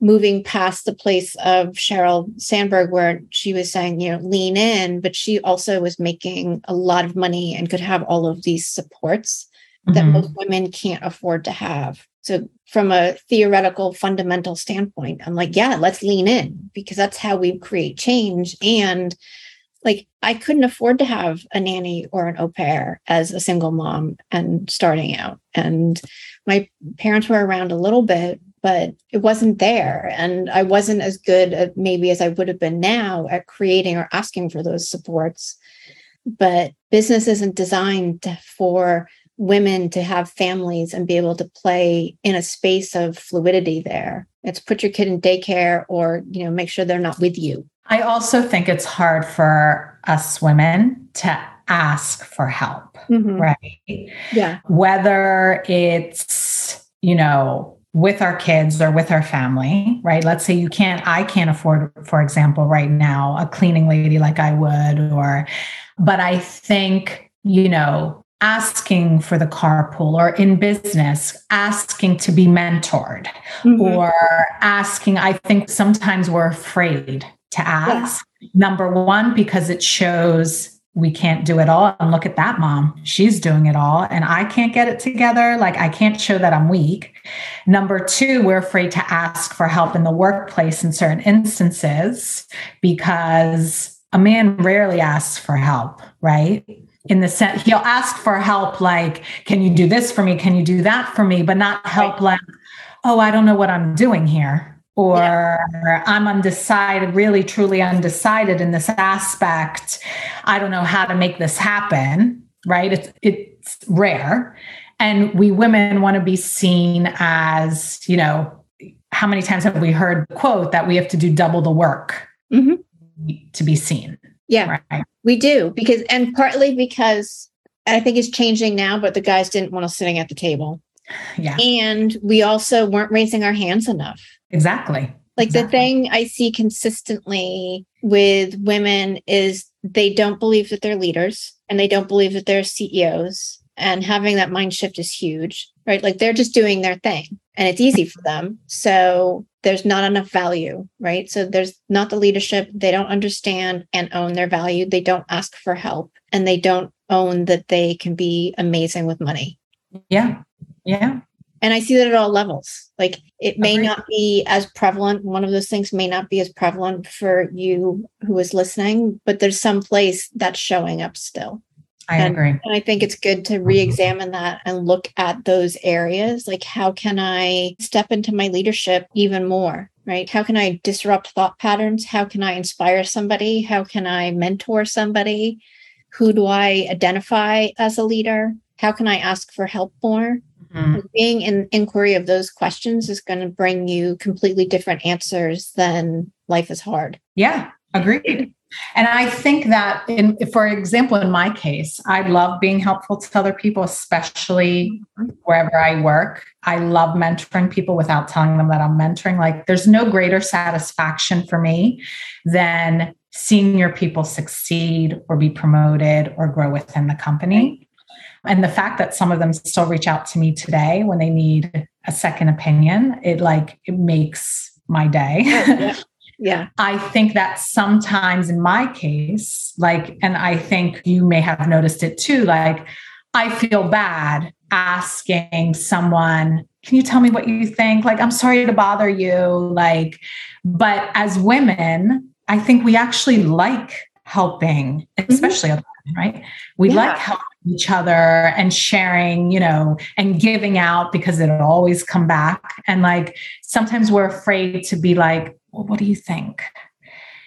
moving 0.00 0.44
past 0.44 0.84
the 0.84 0.94
place 0.94 1.34
of 1.36 1.68
Sheryl 1.68 2.28
Sandberg, 2.38 2.90
where 2.90 3.22
she 3.30 3.54
was 3.54 3.72
saying, 3.72 4.00
you 4.00 4.12
know, 4.12 4.18
lean 4.18 4.56
in, 4.56 5.00
but 5.00 5.16
she 5.16 5.40
also 5.40 5.80
was 5.80 5.98
making 5.98 6.60
a 6.64 6.74
lot 6.74 7.06
of 7.06 7.16
money 7.16 7.54
and 7.54 7.70
could 7.70 7.80
have 7.80 8.02
all 8.02 8.26
of 8.26 8.42
these 8.42 8.66
supports 8.66 9.48
that 9.86 10.04
mm-hmm. 10.04 10.12
most 10.12 10.30
women 10.36 10.70
can't 10.70 11.04
afford 11.04 11.44
to 11.44 11.50
have. 11.50 12.06
So, 12.22 12.48
from 12.66 12.90
a 12.90 13.12
theoretical, 13.28 13.92
fundamental 13.92 14.56
standpoint, 14.56 15.20
I'm 15.26 15.34
like, 15.34 15.54
yeah, 15.54 15.76
let's 15.76 16.02
lean 16.02 16.26
in 16.26 16.70
because 16.72 16.96
that's 16.96 17.18
how 17.18 17.36
we 17.36 17.58
create 17.58 17.98
change. 17.98 18.56
And 18.62 19.14
like, 19.84 20.06
I 20.22 20.32
couldn't 20.32 20.64
afford 20.64 20.98
to 20.98 21.04
have 21.04 21.42
a 21.52 21.60
nanny 21.60 22.06
or 22.10 22.26
an 22.26 22.38
au 22.38 22.48
pair 22.48 23.00
as 23.06 23.30
a 23.30 23.40
single 23.40 23.70
mom 23.70 24.16
and 24.30 24.68
starting 24.70 25.16
out. 25.16 25.38
And 25.54 26.00
my 26.46 26.68
parents 26.98 27.28
were 27.28 27.44
around 27.44 27.70
a 27.70 27.76
little 27.76 28.02
bit, 28.02 28.40
but 28.62 28.94
it 29.12 29.18
wasn't 29.18 29.58
there. 29.58 30.10
And 30.16 30.48
I 30.48 30.62
wasn't 30.62 31.02
as 31.02 31.18
good 31.18 31.52
at 31.52 31.76
maybe 31.76 32.10
as 32.10 32.22
I 32.22 32.28
would 32.28 32.48
have 32.48 32.58
been 32.58 32.80
now 32.80 33.28
at 33.30 33.46
creating 33.46 33.98
or 33.98 34.08
asking 34.12 34.48
for 34.48 34.62
those 34.62 34.88
supports. 34.88 35.58
But 36.24 36.72
business 36.90 37.28
isn't 37.28 37.54
designed 37.54 38.24
for 38.56 39.10
women 39.36 39.90
to 39.90 40.02
have 40.02 40.30
families 40.30 40.94
and 40.94 41.06
be 41.06 41.16
able 41.16 41.34
to 41.36 41.50
play 41.56 42.16
in 42.22 42.34
a 42.34 42.42
space 42.42 42.94
of 42.94 43.18
fluidity 43.18 43.80
there. 43.80 44.28
It's 44.42 44.60
put 44.60 44.82
your 44.82 44.92
kid 44.92 45.08
in 45.08 45.20
daycare 45.20 45.84
or, 45.88 46.22
you 46.30 46.44
know, 46.44 46.50
make 46.50 46.68
sure 46.68 46.84
they're 46.84 46.98
not 46.98 47.18
with 47.18 47.38
you. 47.38 47.68
I 47.86 48.00
also 48.00 48.42
think 48.42 48.68
it's 48.68 48.84
hard 48.84 49.24
for 49.24 49.98
us 50.06 50.40
women 50.40 51.08
to 51.14 51.48
ask 51.68 52.24
for 52.24 52.46
help, 52.46 52.96
mm-hmm. 53.08 53.36
right? 53.36 54.10
Yeah. 54.32 54.60
Whether 54.66 55.62
it's, 55.66 56.86
you 57.02 57.14
know, 57.14 57.78
with 57.92 58.20
our 58.20 58.36
kids 58.36 58.82
or 58.82 58.90
with 58.90 59.10
our 59.10 59.22
family, 59.22 60.00
right? 60.02 60.24
Let's 60.24 60.44
say 60.44 60.54
you 60.54 60.68
can't, 60.68 61.06
I 61.06 61.22
can't 61.22 61.48
afford, 61.48 61.92
for 62.04 62.20
example, 62.20 62.66
right 62.66 62.90
now, 62.90 63.36
a 63.38 63.46
cleaning 63.46 63.88
lady 63.88 64.18
like 64.18 64.38
I 64.38 64.52
would, 64.52 65.12
or, 65.12 65.46
but 65.98 66.20
I 66.20 66.38
think, 66.38 67.30
you 67.44 67.68
know, 67.68 68.23
asking 68.40 69.20
for 69.20 69.38
the 69.38 69.46
carpool 69.46 70.14
or 70.14 70.30
in 70.30 70.56
business 70.56 71.36
asking 71.50 72.16
to 72.16 72.32
be 72.32 72.46
mentored 72.46 73.26
mm-hmm. 73.62 73.80
or 73.80 74.12
asking 74.60 75.16
i 75.18 75.32
think 75.32 75.68
sometimes 75.68 76.28
we're 76.28 76.46
afraid 76.46 77.24
to 77.50 77.60
ask 77.60 78.26
yeah. 78.40 78.48
number 78.54 78.90
one 78.90 79.34
because 79.34 79.70
it 79.70 79.82
shows 79.82 80.74
we 80.94 81.10
can't 81.10 81.44
do 81.44 81.58
it 81.58 81.68
all. 81.68 81.96
And 81.98 82.12
look 82.12 82.24
at 82.24 82.36
that 82.36 82.60
mom. 82.60 82.98
She's 83.02 83.40
doing 83.40 83.66
it 83.66 83.76
all 83.76 84.06
and 84.10 84.24
i 84.24 84.44
can't 84.44 84.72
get 84.72 84.88
it 84.88 85.00
together. 85.00 85.56
Like 85.58 85.76
i 85.76 85.88
can't 85.88 86.20
show 86.20 86.38
that 86.38 86.52
i'm 86.52 86.68
weak. 86.68 87.14
Number 87.66 87.98
two 87.98 88.42
we're 88.42 88.58
afraid 88.58 88.90
to 88.92 89.12
ask 89.12 89.52
for 89.52 89.66
help 89.66 89.96
in 89.96 90.04
the 90.04 90.12
workplace 90.12 90.84
in 90.84 90.92
certain 90.92 91.20
instances 91.20 92.46
because 92.80 93.98
a 94.12 94.18
man 94.18 94.56
rarely 94.58 95.00
asks 95.00 95.36
for 95.36 95.56
help 95.56 96.00
right 96.20 96.64
in 97.06 97.20
the 97.20 97.28
sense 97.28 97.62
he'll 97.62 97.78
ask 97.78 98.16
for 98.16 98.38
help 98.38 98.80
like 98.80 99.24
can 99.44 99.62
you 99.62 99.70
do 99.70 99.86
this 99.86 100.10
for 100.10 100.22
me 100.22 100.36
can 100.36 100.54
you 100.56 100.64
do 100.64 100.82
that 100.82 101.14
for 101.14 101.24
me 101.24 101.42
but 101.42 101.56
not 101.56 101.84
help 101.86 102.14
right. 102.14 102.22
like 102.22 102.40
oh 103.04 103.18
i 103.18 103.30
don't 103.30 103.44
know 103.44 103.54
what 103.54 103.70
i'm 103.70 103.94
doing 103.94 104.26
here 104.26 104.80
or 104.96 105.16
yeah. 105.18 106.02
i'm 106.06 106.26
undecided 106.26 107.14
really 107.14 107.42
truly 107.42 107.82
undecided 107.82 108.60
in 108.60 108.70
this 108.70 108.88
aspect 108.88 109.98
i 110.44 110.58
don't 110.58 110.70
know 110.70 110.84
how 110.84 111.04
to 111.04 111.14
make 111.14 111.38
this 111.38 111.58
happen 111.58 112.42
right 112.66 112.92
it's 112.92 113.12
it's 113.22 113.78
rare 113.88 114.56
and 114.98 115.34
we 115.34 115.50
women 115.50 116.00
want 116.00 116.14
to 116.14 116.22
be 116.22 116.36
seen 116.36 117.12
as 117.18 118.00
you 118.08 118.16
know 118.16 118.50
how 119.14 119.28
many 119.28 119.42
times 119.42 119.62
have 119.62 119.80
we 119.80 119.92
heard 119.92 120.26
the 120.28 120.34
quote 120.34 120.72
that 120.72 120.88
we 120.88 120.96
have 120.96 121.06
to 121.06 121.16
do 121.16 121.32
double 121.32 121.62
the 121.62 121.70
work 121.70 122.26
mm-hmm. 122.52 122.74
to 123.52 123.64
be 123.64 123.76
seen. 123.76 124.18
Yeah, 124.48 124.78
right? 124.90 125.04
we 125.22 125.36
do 125.36 125.72
because, 125.74 126.02
and 126.02 126.34
partly 126.34 126.74
because 126.74 127.50
I 127.86 128.00
think 128.00 128.16
it's 128.16 128.30
changing 128.30 128.74
now, 128.74 128.98
but 128.98 129.14
the 129.14 129.20
guys 129.20 129.48
didn't 129.48 129.72
want 129.72 129.84
us 129.84 129.96
sitting 129.96 130.18
at 130.18 130.28
the 130.28 130.34
table. 130.34 130.80
Yeah. 131.36 131.56
And 131.58 132.16
we 132.22 132.42
also 132.42 132.86
weren't 132.86 133.12
raising 133.12 133.44
our 133.44 133.52
hands 133.52 133.88
enough. 133.88 134.20
Exactly. 134.50 135.12
Like 135.36 135.48
exactly. 135.48 135.62
the 135.62 135.68
thing 135.68 136.08
I 136.10 136.24
see 136.24 136.50
consistently 136.50 137.86
with 138.02 138.56
women 138.60 139.18
is 139.26 139.66
they 139.82 140.14
don't 140.14 140.40
believe 140.40 140.70
that 140.70 140.80
they're 140.80 140.96
leaders 140.96 141.52
and 141.68 141.78
they 141.78 141.88
don't 141.88 142.08
believe 142.08 142.32
that 142.34 142.46
they're 142.46 142.64
CEOs. 142.64 143.60
And 143.76 144.04
having 144.04 144.36
that 144.36 144.52
mind 144.52 144.72
shift 144.72 144.98
is 145.00 145.12
huge, 145.12 145.68
right? 145.86 146.02
Like 146.02 146.18
they're 146.18 146.32
just 146.32 146.54
doing 146.54 146.80
their 146.82 146.96
thing 146.96 147.40
and 147.56 147.68
it's 147.68 147.80
easy 147.80 148.04
for 148.04 148.20
them. 148.22 148.58
So 148.66 149.46
there's 149.62 149.84
not 149.84 150.04
enough 150.04 150.30
value, 150.30 150.86
right? 151.00 151.30
So 151.30 151.44
there's 151.46 151.74
not 151.88 152.10
the 152.10 152.16
leadership. 152.16 152.68
They 152.74 152.90
don't 152.90 153.06
understand 153.06 153.86
and 153.92 154.08
own 154.12 154.34
their 154.34 154.48
value. 154.48 154.88
They 154.88 155.00
don't 155.00 155.24
ask 155.28 155.56
for 155.56 155.74
help 155.74 156.12
and 156.32 156.46
they 156.46 156.58
don't 156.58 156.92
own 157.10 157.46
that 157.46 157.68
they 157.68 157.94
can 157.94 158.14
be 158.14 158.54
amazing 158.58 159.06
with 159.06 159.20
money. 159.20 159.58
Yeah. 160.08 160.42
Yeah. 160.84 161.20
And 161.62 161.72
I 161.72 161.80
see 161.80 161.96
that 161.96 162.08
at 162.08 162.14
all 162.14 162.28
levels. 162.28 162.90
Like 162.98 163.20
it 163.40 163.58
may 163.58 163.74
Agreed. 163.74 163.86
not 163.86 164.06
be 164.06 164.44
as 164.46 164.66
prevalent. 164.66 165.24
One 165.24 165.44
of 165.44 165.50
those 165.50 165.68
things 165.68 165.94
may 165.94 166.06
not 166.06 166.28
be 166.28 166.40
as 166.40 166.52
prevalent 166.52 167.06
for 167.06 167.50
you 167.54 168.06
who 168.26 168.38
is 168.38 168.52
listening, 168.52 169.18
but 169.24 169.38
there's 169.38 169.60
some 169.60 169.80
place 169.80 170.28
that's 170.34 170.58
showing 170.58 171.00
up 171.00 171.16
still. 171.16 171.62
I 172.08 172.18
and, 172.18 172.34
agree. 172.34 172.50
And 172.50 172.74
I 172.74 172.80
think 172.80 173.02
it's 173.02 173.16
good 173.16 173.44
to 173.46 173.58
re 173.58 173.80
examine 173.80 174.32
that 174.32 174.60
and 174.64 174.86
look 174.86 175.12
at 175.16 175.44
those 175.44 175.76
areas. 175.82 176.46
Like, 176.46 176.64
how 176.64 176.92
can 176.92 177.18
I 177.18 177.76
step 177.80 178.10
into 178.10 178.34
my 178.34 178.48
leadership 178.48 179.08
even 179.14 179.46
more? 179.46 179.90
Right? 180.06 180.28
How 180.28 180.42
can 180.42 180.56
I 180.56 180.80
disrupt 180.82 181.28
thought 181.28 181.58
patterns? 181.58 182.04
How 182.04 182.24
can 182.24 182.42
I 182.42 182.52
inspire 182.52 183.04
somebody? 183.04 183.62
How 183.62 183.84
can 183.84 184.06
I 184.06 184.32
mentor 184.32 184.84
somebody? 184.84 185.60
Who 186.14 186.32
do 186.32 186.46
I 186.46 186.86
identify 186.90 187.68
as 187.78 187.96
a 187.96 188.04
leader? 188.04 188.52
How 188.78 188.92
can 188.92 189.08
I 189.08 189.16
ask 189.16 189.52
for 189.52 189.66
help 189.66 189.94
more? 190.02 190.38
Mm-hmm. 190.74 191.00
Being 191.14 191.42
in 191.42 191.68
inquiry 191.72 192.14
of 192.14 192.26
those 192.26 192.50
questions 192.50 193.08
is 193.08 193.20
going 193.20 193.40
to 193.40 193.48
bring 193.48 193.88
you 193.88 194.16
completely 194.16 194.66
different 194.66 195.06
answers 195.06 195.72
than 195.72 196.32
life 196.48 196.70
is 196.70 196.80
hard. 196.80 197.18
Yeah, 197.34 197.70
agreed. 197.94 198.52
And 198.94 199.06
I 199.08 199.28
think 199.28 199.66
that, 199.66 200.08
in, 200.08 200.36
for 200.52 200.66
example, 200.66 201.16
in 201.16 201.30
my 201.30 201.50
case, 201.50 202.00
I 202.06 202.22
love 202.28 202.60
being 202.60 202.78
helpful 202.78 203.16
to 203.16 203.38
other 203.38 203.52
people, 203.52 203.82
especially 203.82 205.00
wherever 205.42 205.76
I 205.76 206.00
work. 206.00 206.44
I 206.62 206.78
love 206.78 207.16
mentoring 207.16 207.70
people 207.70 207.96
without 207.96 208.28
telling 208.28 208.56
them 208.56 208.68
that 208.68 208.80
I'm 208.80 208.98
mentoring. 208.98 209.38
Like, 209.38 209.66
there's 209.66 209.86
no 209.86 210.10
greater 210.10 210.40
satisfaction 210.40 211.46
for 211.46 211.60
me 211.60 212.02
than 212.44 213.14
seeing 213.32 213.76
your 213.76 213.92
people 213.92 214.24
succeed 214.24 215.20
or 215.28 215.36
be 215.36 215.50
promoted 215.50 216.32
or 216.36 216.46
grow 216.48 216.70
within 216.70 217.08
the 217.08 217.16
company. 217.16 217.88
And 218.46 218.62
the 218.62 218.68
fact 218.68 218.98
that 218.98 219.14
some 219.14 219.32
of 219.32 219.38
them 219.38 219.52
still 219.52 219.86
reach 219.86 220.06
out 220.06 220.26
to 220.26 220.38
me 220.38 220.52
today 220.52 221.02
when 221.02 221.18
they 221.18 221.30
need 221.30 221.88
a 222.06 222.12
second 222.12 222.48
opinion, 222.48 223.18
it 223.22 223.40
like 223.40 223.78
it 223.86 223.98
makes 223.98 224.78
my 224.86 225.06
day. 225.08 225.42
yeah. 225.44 225.96
yeah. 226.38 226.68
I 226.78 226.98
think 226.98 227.34
that 227.34 227.58
sometimes 227.58 228.50
in 228.50 228.60
my 228.60 228.92
case, 228.92 229.72
like, 229.78 230.16
and 230.22 230.36
I 230.36 230.56
think 230.56 231.02
you 231.04 231.24
may 231.24 231.40
have 231.40 231.68
noticed 231.68 232.02
it 232.02 232.18
too, 232.18 232.44
like, 232.44 232.86
I 233.34 233.50
feel 233.50 233.88
bad 233.88 234.52
asking 234.70 235.74
someone, 235.74 236.68
can 236.84 236.96
you 236.96 237.02
tell 237.02 237.20
me 237.20 237.30
what 237.30 237.48
you 237.48 237.66
think? 237.66 238.04
Like, 238.04 238.20
I'm 238.20 238.30
sorry 238.30 238.64
to 238.66 238.72
bother 238.72 239.08
you. 239.08 239.46
Like, 239.46 240.20
but 240.64 241.10
as 241.14 241.38
women, 241.38 242.30
I 242.48 242.58
think 242.58 242.84
we 242.84 242.96
actually 242.96 243.42
like 243.42 244.00
helping, 244.24 245.06
mm-hmm. 245.18 245.32
especially 245.32 245.70
mm-hmm. 245.70 245.78
other 245.78 245.86
women, 246.06 246.32
right? 246.34 246.44
We 246.76 246.90
yeah. 246.90 246.96
like 246.96 247.18
helping 247.18 247.44
each 247.66 247.90
other 247.90 248.10
and 248.10 248.72
sharing, 248.72 249.50
you 249.50 249.60
know, 249.60 249.96
and 250.16 250.40
giving 250.40 250.76
out 250.76 251.12
because 251.12 251.40
it'll 251.40 251.62
always 251.62 252.02
come 252.02 252.26
back. 252.26 252.82
And 252.86 253.02
like 253.02 253.36
sometimes 253.62 254.12
we're 254.12 254.26
afraid 254.26 254.84
to 254.84 254.96
be 254.96 255.14
like, 255.14 255.56
well, 255.74 255.84
what 255.84 255.98
do 255.98 256.04
you 256.04 256.16
think? 256.16 256.62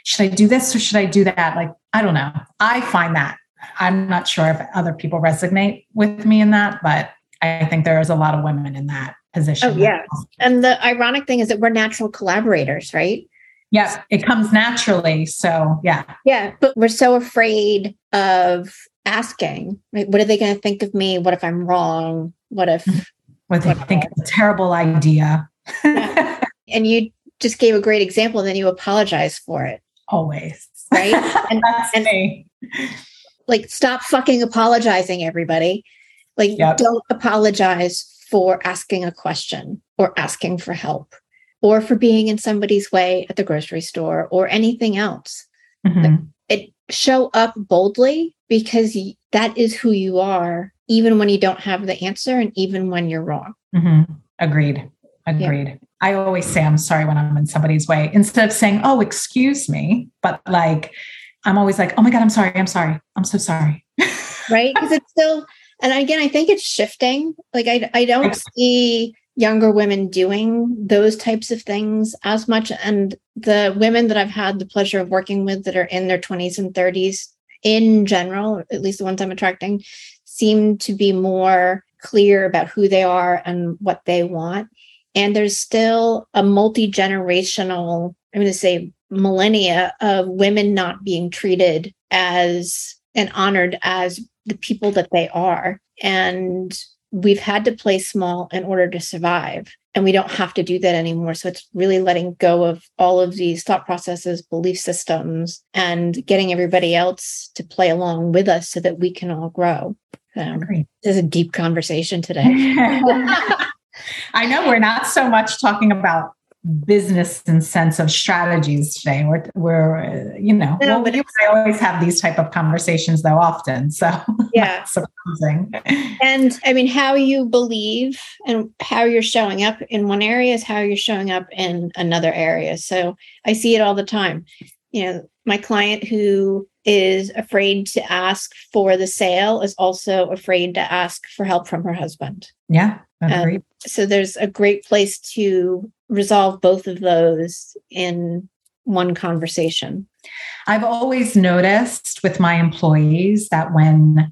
Should 0.04 0.24
I 0.24 0.28
do 0.28 0.48
this 0.48 0.76
or 0.76 0.80
should 0.80 0.98
I 0.98 1.06
do 1.06 1.24
that? 1.24 1.56
Like, 1.56 1.72
I 1.94 2.02
don't 2.02 2.14
know. 2.14 2.32
I 2.60 2.82
find 2.82 3.16
that 3.16 3.38
I'm 3.80 4.08
not 4.08 4.28
sure 4.28 4.48
if 4.48 4.62
other 4.74 4.94
people 4.94 5.20
resonate 5.20 5.86
with 5.94 6.26
me 6.26 6.42
in 6.42 6.52
that, 6.52 6.80
but 6.84 7.12
I 7.42 7.66
think 7.66 7.86
there's 7.86 8.10
a 8.10 8.16
lot 8.16 8.34
of 8.34 8.44
women 8.44 8.76
in 8.76 8.88
that 8.88 9.16
position. 9.34 9.72
Oh, 9.72 9.78
yeah. 9.78 10.04
And 10.40 10.64
the 10.64 10.84
ironic 10.84 11.28
thing 11.28 11.40
is 11.40 11.48
that 11.50 11.60
we're 11.60 11.70
natural 11.70 12.10
collaborators, 12.10 12.94
right? 12.94 13.28
Yeah, 13.70 14.02
it 14.10 14.26
comes 14.26 14.54
naturally. 14.54 15.26
So, 15.26 15.80
yeah. 15.84 16.04
Yeah, 16.26 16.54
but 16.62 16.76
we're 16.78 16.88
so 16.88 17.16
afraid 17.16 17.96
of 18.14 18.74
asking, 19.06 19.80
right? 19.92 20.08
What 20.08 20.22
are 20.22 20.26
they 20.26 20.38
going 20.38 20.56
to 20.56 20.62
think 20.62 20.84
of 20.84 20.94
me? 20.94 21.18
What 21.18 21.34
if 21.34 21.44
I'm 21.44 21.66
wrong? 21.66 22.34
What 22.50 22.70
if 22.70 22.86
what 23.48 23.64
they 23.64 23.74
think 23.74 24.06
it's 24.06 24.22
a 24.22 24.34
terrible 24.34 24.74
idea? 24.74 25.50
yeah. 25.84 26.44
And 26.70 26.88
you 26.88 27.12
just 27.40 27.60
gave 27.60 27.76
a 27.76 27.82
great 27.82 28.02
example, 28.02 28.40
and 28.40 28.48
then 28.48 28.56
you 28.56 28.68
apologize 28.68 29.38
for 29.38 29.66
it. 29.66 29.82
Always. 30.08 30.68
Right. 30.92 31.14
And 31.50 31.62
that's 31.64 31.90
and, 31.94 32.04
me. 32.06 32.46
Like, 33.48 33.70
stop 33.70 34.02
fucking 34.02 34.42
apologizing, 34.44 35.24
everybody. 35.24 35.84
Like, 36.36 36.58
yep. 36.58 36.78
don't 36.78 37.04
apologize 37.10 38.06
for 38.30 38.60
asking 38.68 39.06
a 39.06 39.12
question 39.12 39.82
or 39.98 40.14
asking 40.20 40.58
for 40.58 40.74
help 40.74 41.16
or 41.62 41.80
for 41.82 41.96
being 41.96 42.28
in 42.28 42.38
somebody's 42.38 42.92
way 42.92 43.26
at 43.30 43.38
the 43.38 43.44
grocery 43.44 43.82
store 43.82 44.28
or 44.30 44.48
anything 44.50 44.98
else. 44.98 45.46
Mm-hmm. 45.86 46.02
Like, 46.04 46.20
it 46.50 46.74
show 46.90 47.30
up 47.34 47.54
boldly 47.56 48.36
because 48.50 48.98
that 49.32 49.58
is 49.58 49.76
who 49.76 49.92
you 49.92 50.20
are, 50.20 50.74
even 50.88 51.18
when 51.18 51.30
you 51.30 51.38
don't 51.38 51.60
have 51.60 51.86
the 51.86 52.02
answer 52.04 52.40
and 52.40 52.52
even 52.56 52.90
when 52.90 53.10
you're 53.10 53.24
wrong. 53.24 53.54
Mm-hmm. 53.76 54.14
Agreed. 54.40 54.90
Agreed. 55.26 55.68
Yeah. 55.68 55.87
I 56.02 56.14
always 56.14 56.46
say 56.46 56.64
I'm 56.64 56.78
sorry 56.78 57.06
when 57.06 57.18
I'm 57.18 57.38
in 57.38 57.48
somebody's 57.48 57.88
way 57.88 58.12
instead 58.14 58.48
of 58.48 58.54
saying, 58.54 58.82
oh, 58.84 59.02
excuse 59.02 59.68
me. 59.68 60.10
But 60.22 60.42
like, 60.48 60.94
I'm 61.44 61.58
always 61.58 61.80
like, 61.80 61.94
oh 61.98 62.02
my 62.02 62.10
God, 62.10 62.22
I'm 62.22 62.30
sorry. 62.30 62.52
I'm 62.56 62.68
sorry. 62.68 63.00
I'm 63.16 63.24
so 63.24 63.38
sorry. 63.38 63.86
right. 64.50 64.74
Because 64.76 64.92
it's 64.92 65.10
still, 65.10 65.46
and 65.82 65.94
again, 65.94 66.20
I 66.20 66.28
think 66.28 66.50
it's 66.50 66.64
shifting. 66.64 67.36
Like, 67.54 67.68
I, 67.68 67.90
I 67.94 68.06
don't 68.06 68.36
see 68.56 69.16
younger 69.36 69.72
women 69.72 70.10
doing 70.10 70.76
those 70.80 71.16
types 71.16 71.52
of 71.52 71.62
things 71.62 72.16
as 72.24 72.48
much. 72.48 72.72
And 72.84 73.16
the 73.36 73.74
women 73.78 74.08
that 74.08 74.18
I've 74.18 74.30
had 74.30 74.58
the 74.60 74.66
pleasure 74.66 75.00
of 75.00 75.10
working 75.10 75.46
with 75.46 75.64
that 75.66 75.78
are 75.78 75.84
in 75.84 76.08
their 76.08 76.18
20s 76.18 76.58
and 76.58 76.74
30s 76.74 77.28
in 77.64 78.06
general, 78.06 78.64
at 78.72 78.82
least 78.82 78.98
the 78.98 79.04
ones 79.04 79.22
I'm 79.22 79.32
attracting, 79.32 79.84
seem 80.26 80.78
to 80.80 80.94
be 80.94 81.14
more 81.14 81.84
clear 82.02 82.46
about 82.46 82.68
who 82.68 82.88
they 82.88 83.04
are 83.04 83.42
and 83.46 83.78
what 83.80 84.02
they 84.06 84.24
want. 84.24 84.70
And 85.18 85.36
there's 85.36 85.58
still 85.58 86.28
a 86.36 86.44
multi 86.44 86.90
generational, 86.90 88.14
I'm 88.36 88.42
going 88.42 88.46
to 88.46 88.54
say 88.54 88.92
millennia 89.10 89.96
of 90.00 90.28
women 90.28 90.76
not 90.76 91.04
being 91.04 91.32
treated 91.32 91.92
as 92.12 92.94
and 93.16 93.32
honored 93.34 93.80
as 93.82 94.20
the 94.46 94.56
people 94.56 94.92
that 94.92 95.10
they 95.12 95.28
are. 95.30 95.82
And 96.04 96.80
we've 97.10 97.40
had 97.40 97.66
to 97.66 97.72
play 97.72 97.98
small 97.98 98.48
in 98.52 98.64
order 98.64 98.88
to 98.92 99.00
survive. 99.00 99.74
And 99.96 100.04
we 100.04 100.12
don't 100.12 100.30
have 100.30 100.54
to 100.54 100.62
do 100.62 100.78
that 100.78 100.94
anymore. 100.94 101.34
So 101.34 101.48
it's 101.48 101.68
really 101.74 102.00
letting 102.00 102.36
go 102.36 102.66
of 102.66 102.84
all 103.00 103.20
of 103.20 103.34
these 103.38 103.64
thought 103.64 103.88
processes 103.88 104.44
belief 104.44 104.78
systems 104.78 105.64
and 105.74 106.24
getting 106.28 106.52
everybody 106.52 106.94
else 106.94 107.50
to 107.56 107.64
play 107.64 107.90
along 107.90 108.34
with 108.34 108.48
us 108.48 108.70
so 108.70 108.80
that 108.82 109.00
we 109.00 109.12
can 109.12 109.32
all 109.32 109.50
grow. 109.50 109.98
Um, 110.36 110.60
this 111.02 111.16
is 111.16 111.18
a 111.18 111.24
deep 111.24 111.54
conversation 111.54 112.22
today 112.22 113.02
i 114.34 114.46
know 114.46 114.68
we're 114.68 114.80
not 114.80 115.06
so 115.08 115.30
much 115.30 115.60
talking 115.62 115.92
about 115.92 116.32
business 116.86 117.44
and 117.48 117.64
sense 117.64 118.00
of 118.00 118.12
strategies 118.12 118.96
today. 118.96 119.24
We're, 119.26 119.50
we're 119.56 120.36
you 120.38 120.54
know, 120.54 120.78
no, 120.82 121.02
well, 121.02 121.04
but 121.04 121.16
I 121.16 121.46
always 121.48 121.80
have 121.80 122.04
these 122.04 122.20
type 122.20 122.38
of 122.38 122.52
conversations 122.52 123.24
though 123.24 123.38
often. 123.38 123.92
So 123.92 124.10
yeah, 124.54 124.84
surprising. 124.84 125.72
And 126.22 126.60
I 126.66 126.74
mean, 126.74 126.88
how 126.88 127.16
you 127.16 127.46
believe 127.46 128.20
and 128.46 128.74
how 128.82 129.04
you're 129.04 129.22
showing 129.22 129.64
up 129.64 129.82
in 129.90 130.08
one 130.08 130.22
area 130.22 130.54
is 130.54 130.64
how 130.64 130.80
you're 130.80 130.98
showing 130.98 131.32
up 131.32 131.48
in 131.52 131.92
another 131.96 132.34
area. 132.34 132.78
So 132.78 133.16
I 133.46 133.54
see 133.54 133.76
it 133.76 133.82
all 133.82 133.96
the 133.96 134.04
time. 134.04 134.46
You 134.92 135.04
know, 135.06 135.30
my 135.46 135.58
client 135.58 136.04
who 136.04 136.68
is 136.86 137.32
afraid 137.36 137.88
to 137.88 138.12
ask 138.12 138.52
for 138.74 138.98
the 138.98 139.08
sale 139.08 139.62
is 139.62 139.76
also 139.78 140.30
afraid 140.30 140.74
to 140.76 140.92
ask 140.92 141.28
for 141.36 141.46
help 141.46 141.68
from 141.68 141.84
her 141.84 141.94
husband. 141.94 142.52
Yeah. 142.70 143.00
Um, 143.22 143.64
so 143.86 144.06
there's 144.06 144.36
a 144.38 144.48
great 144.48 144.84
place 144.86 145.20
to 145.20 145.92
resolve 146.10 146.62
both 146.62 146.88
of 146.88 147.00
those 147.00 147.76
in 147.90 148.50
one 148.84 149.14
conversation. 149.14 150.08
I've 150.66 150.84
always 150.84 151.36
noticed 151.36 152.22
with 152.24 152.40
my 152.40 152.56
employees 152.56 153.50
that 153.50 153.74
when 153.74 154.32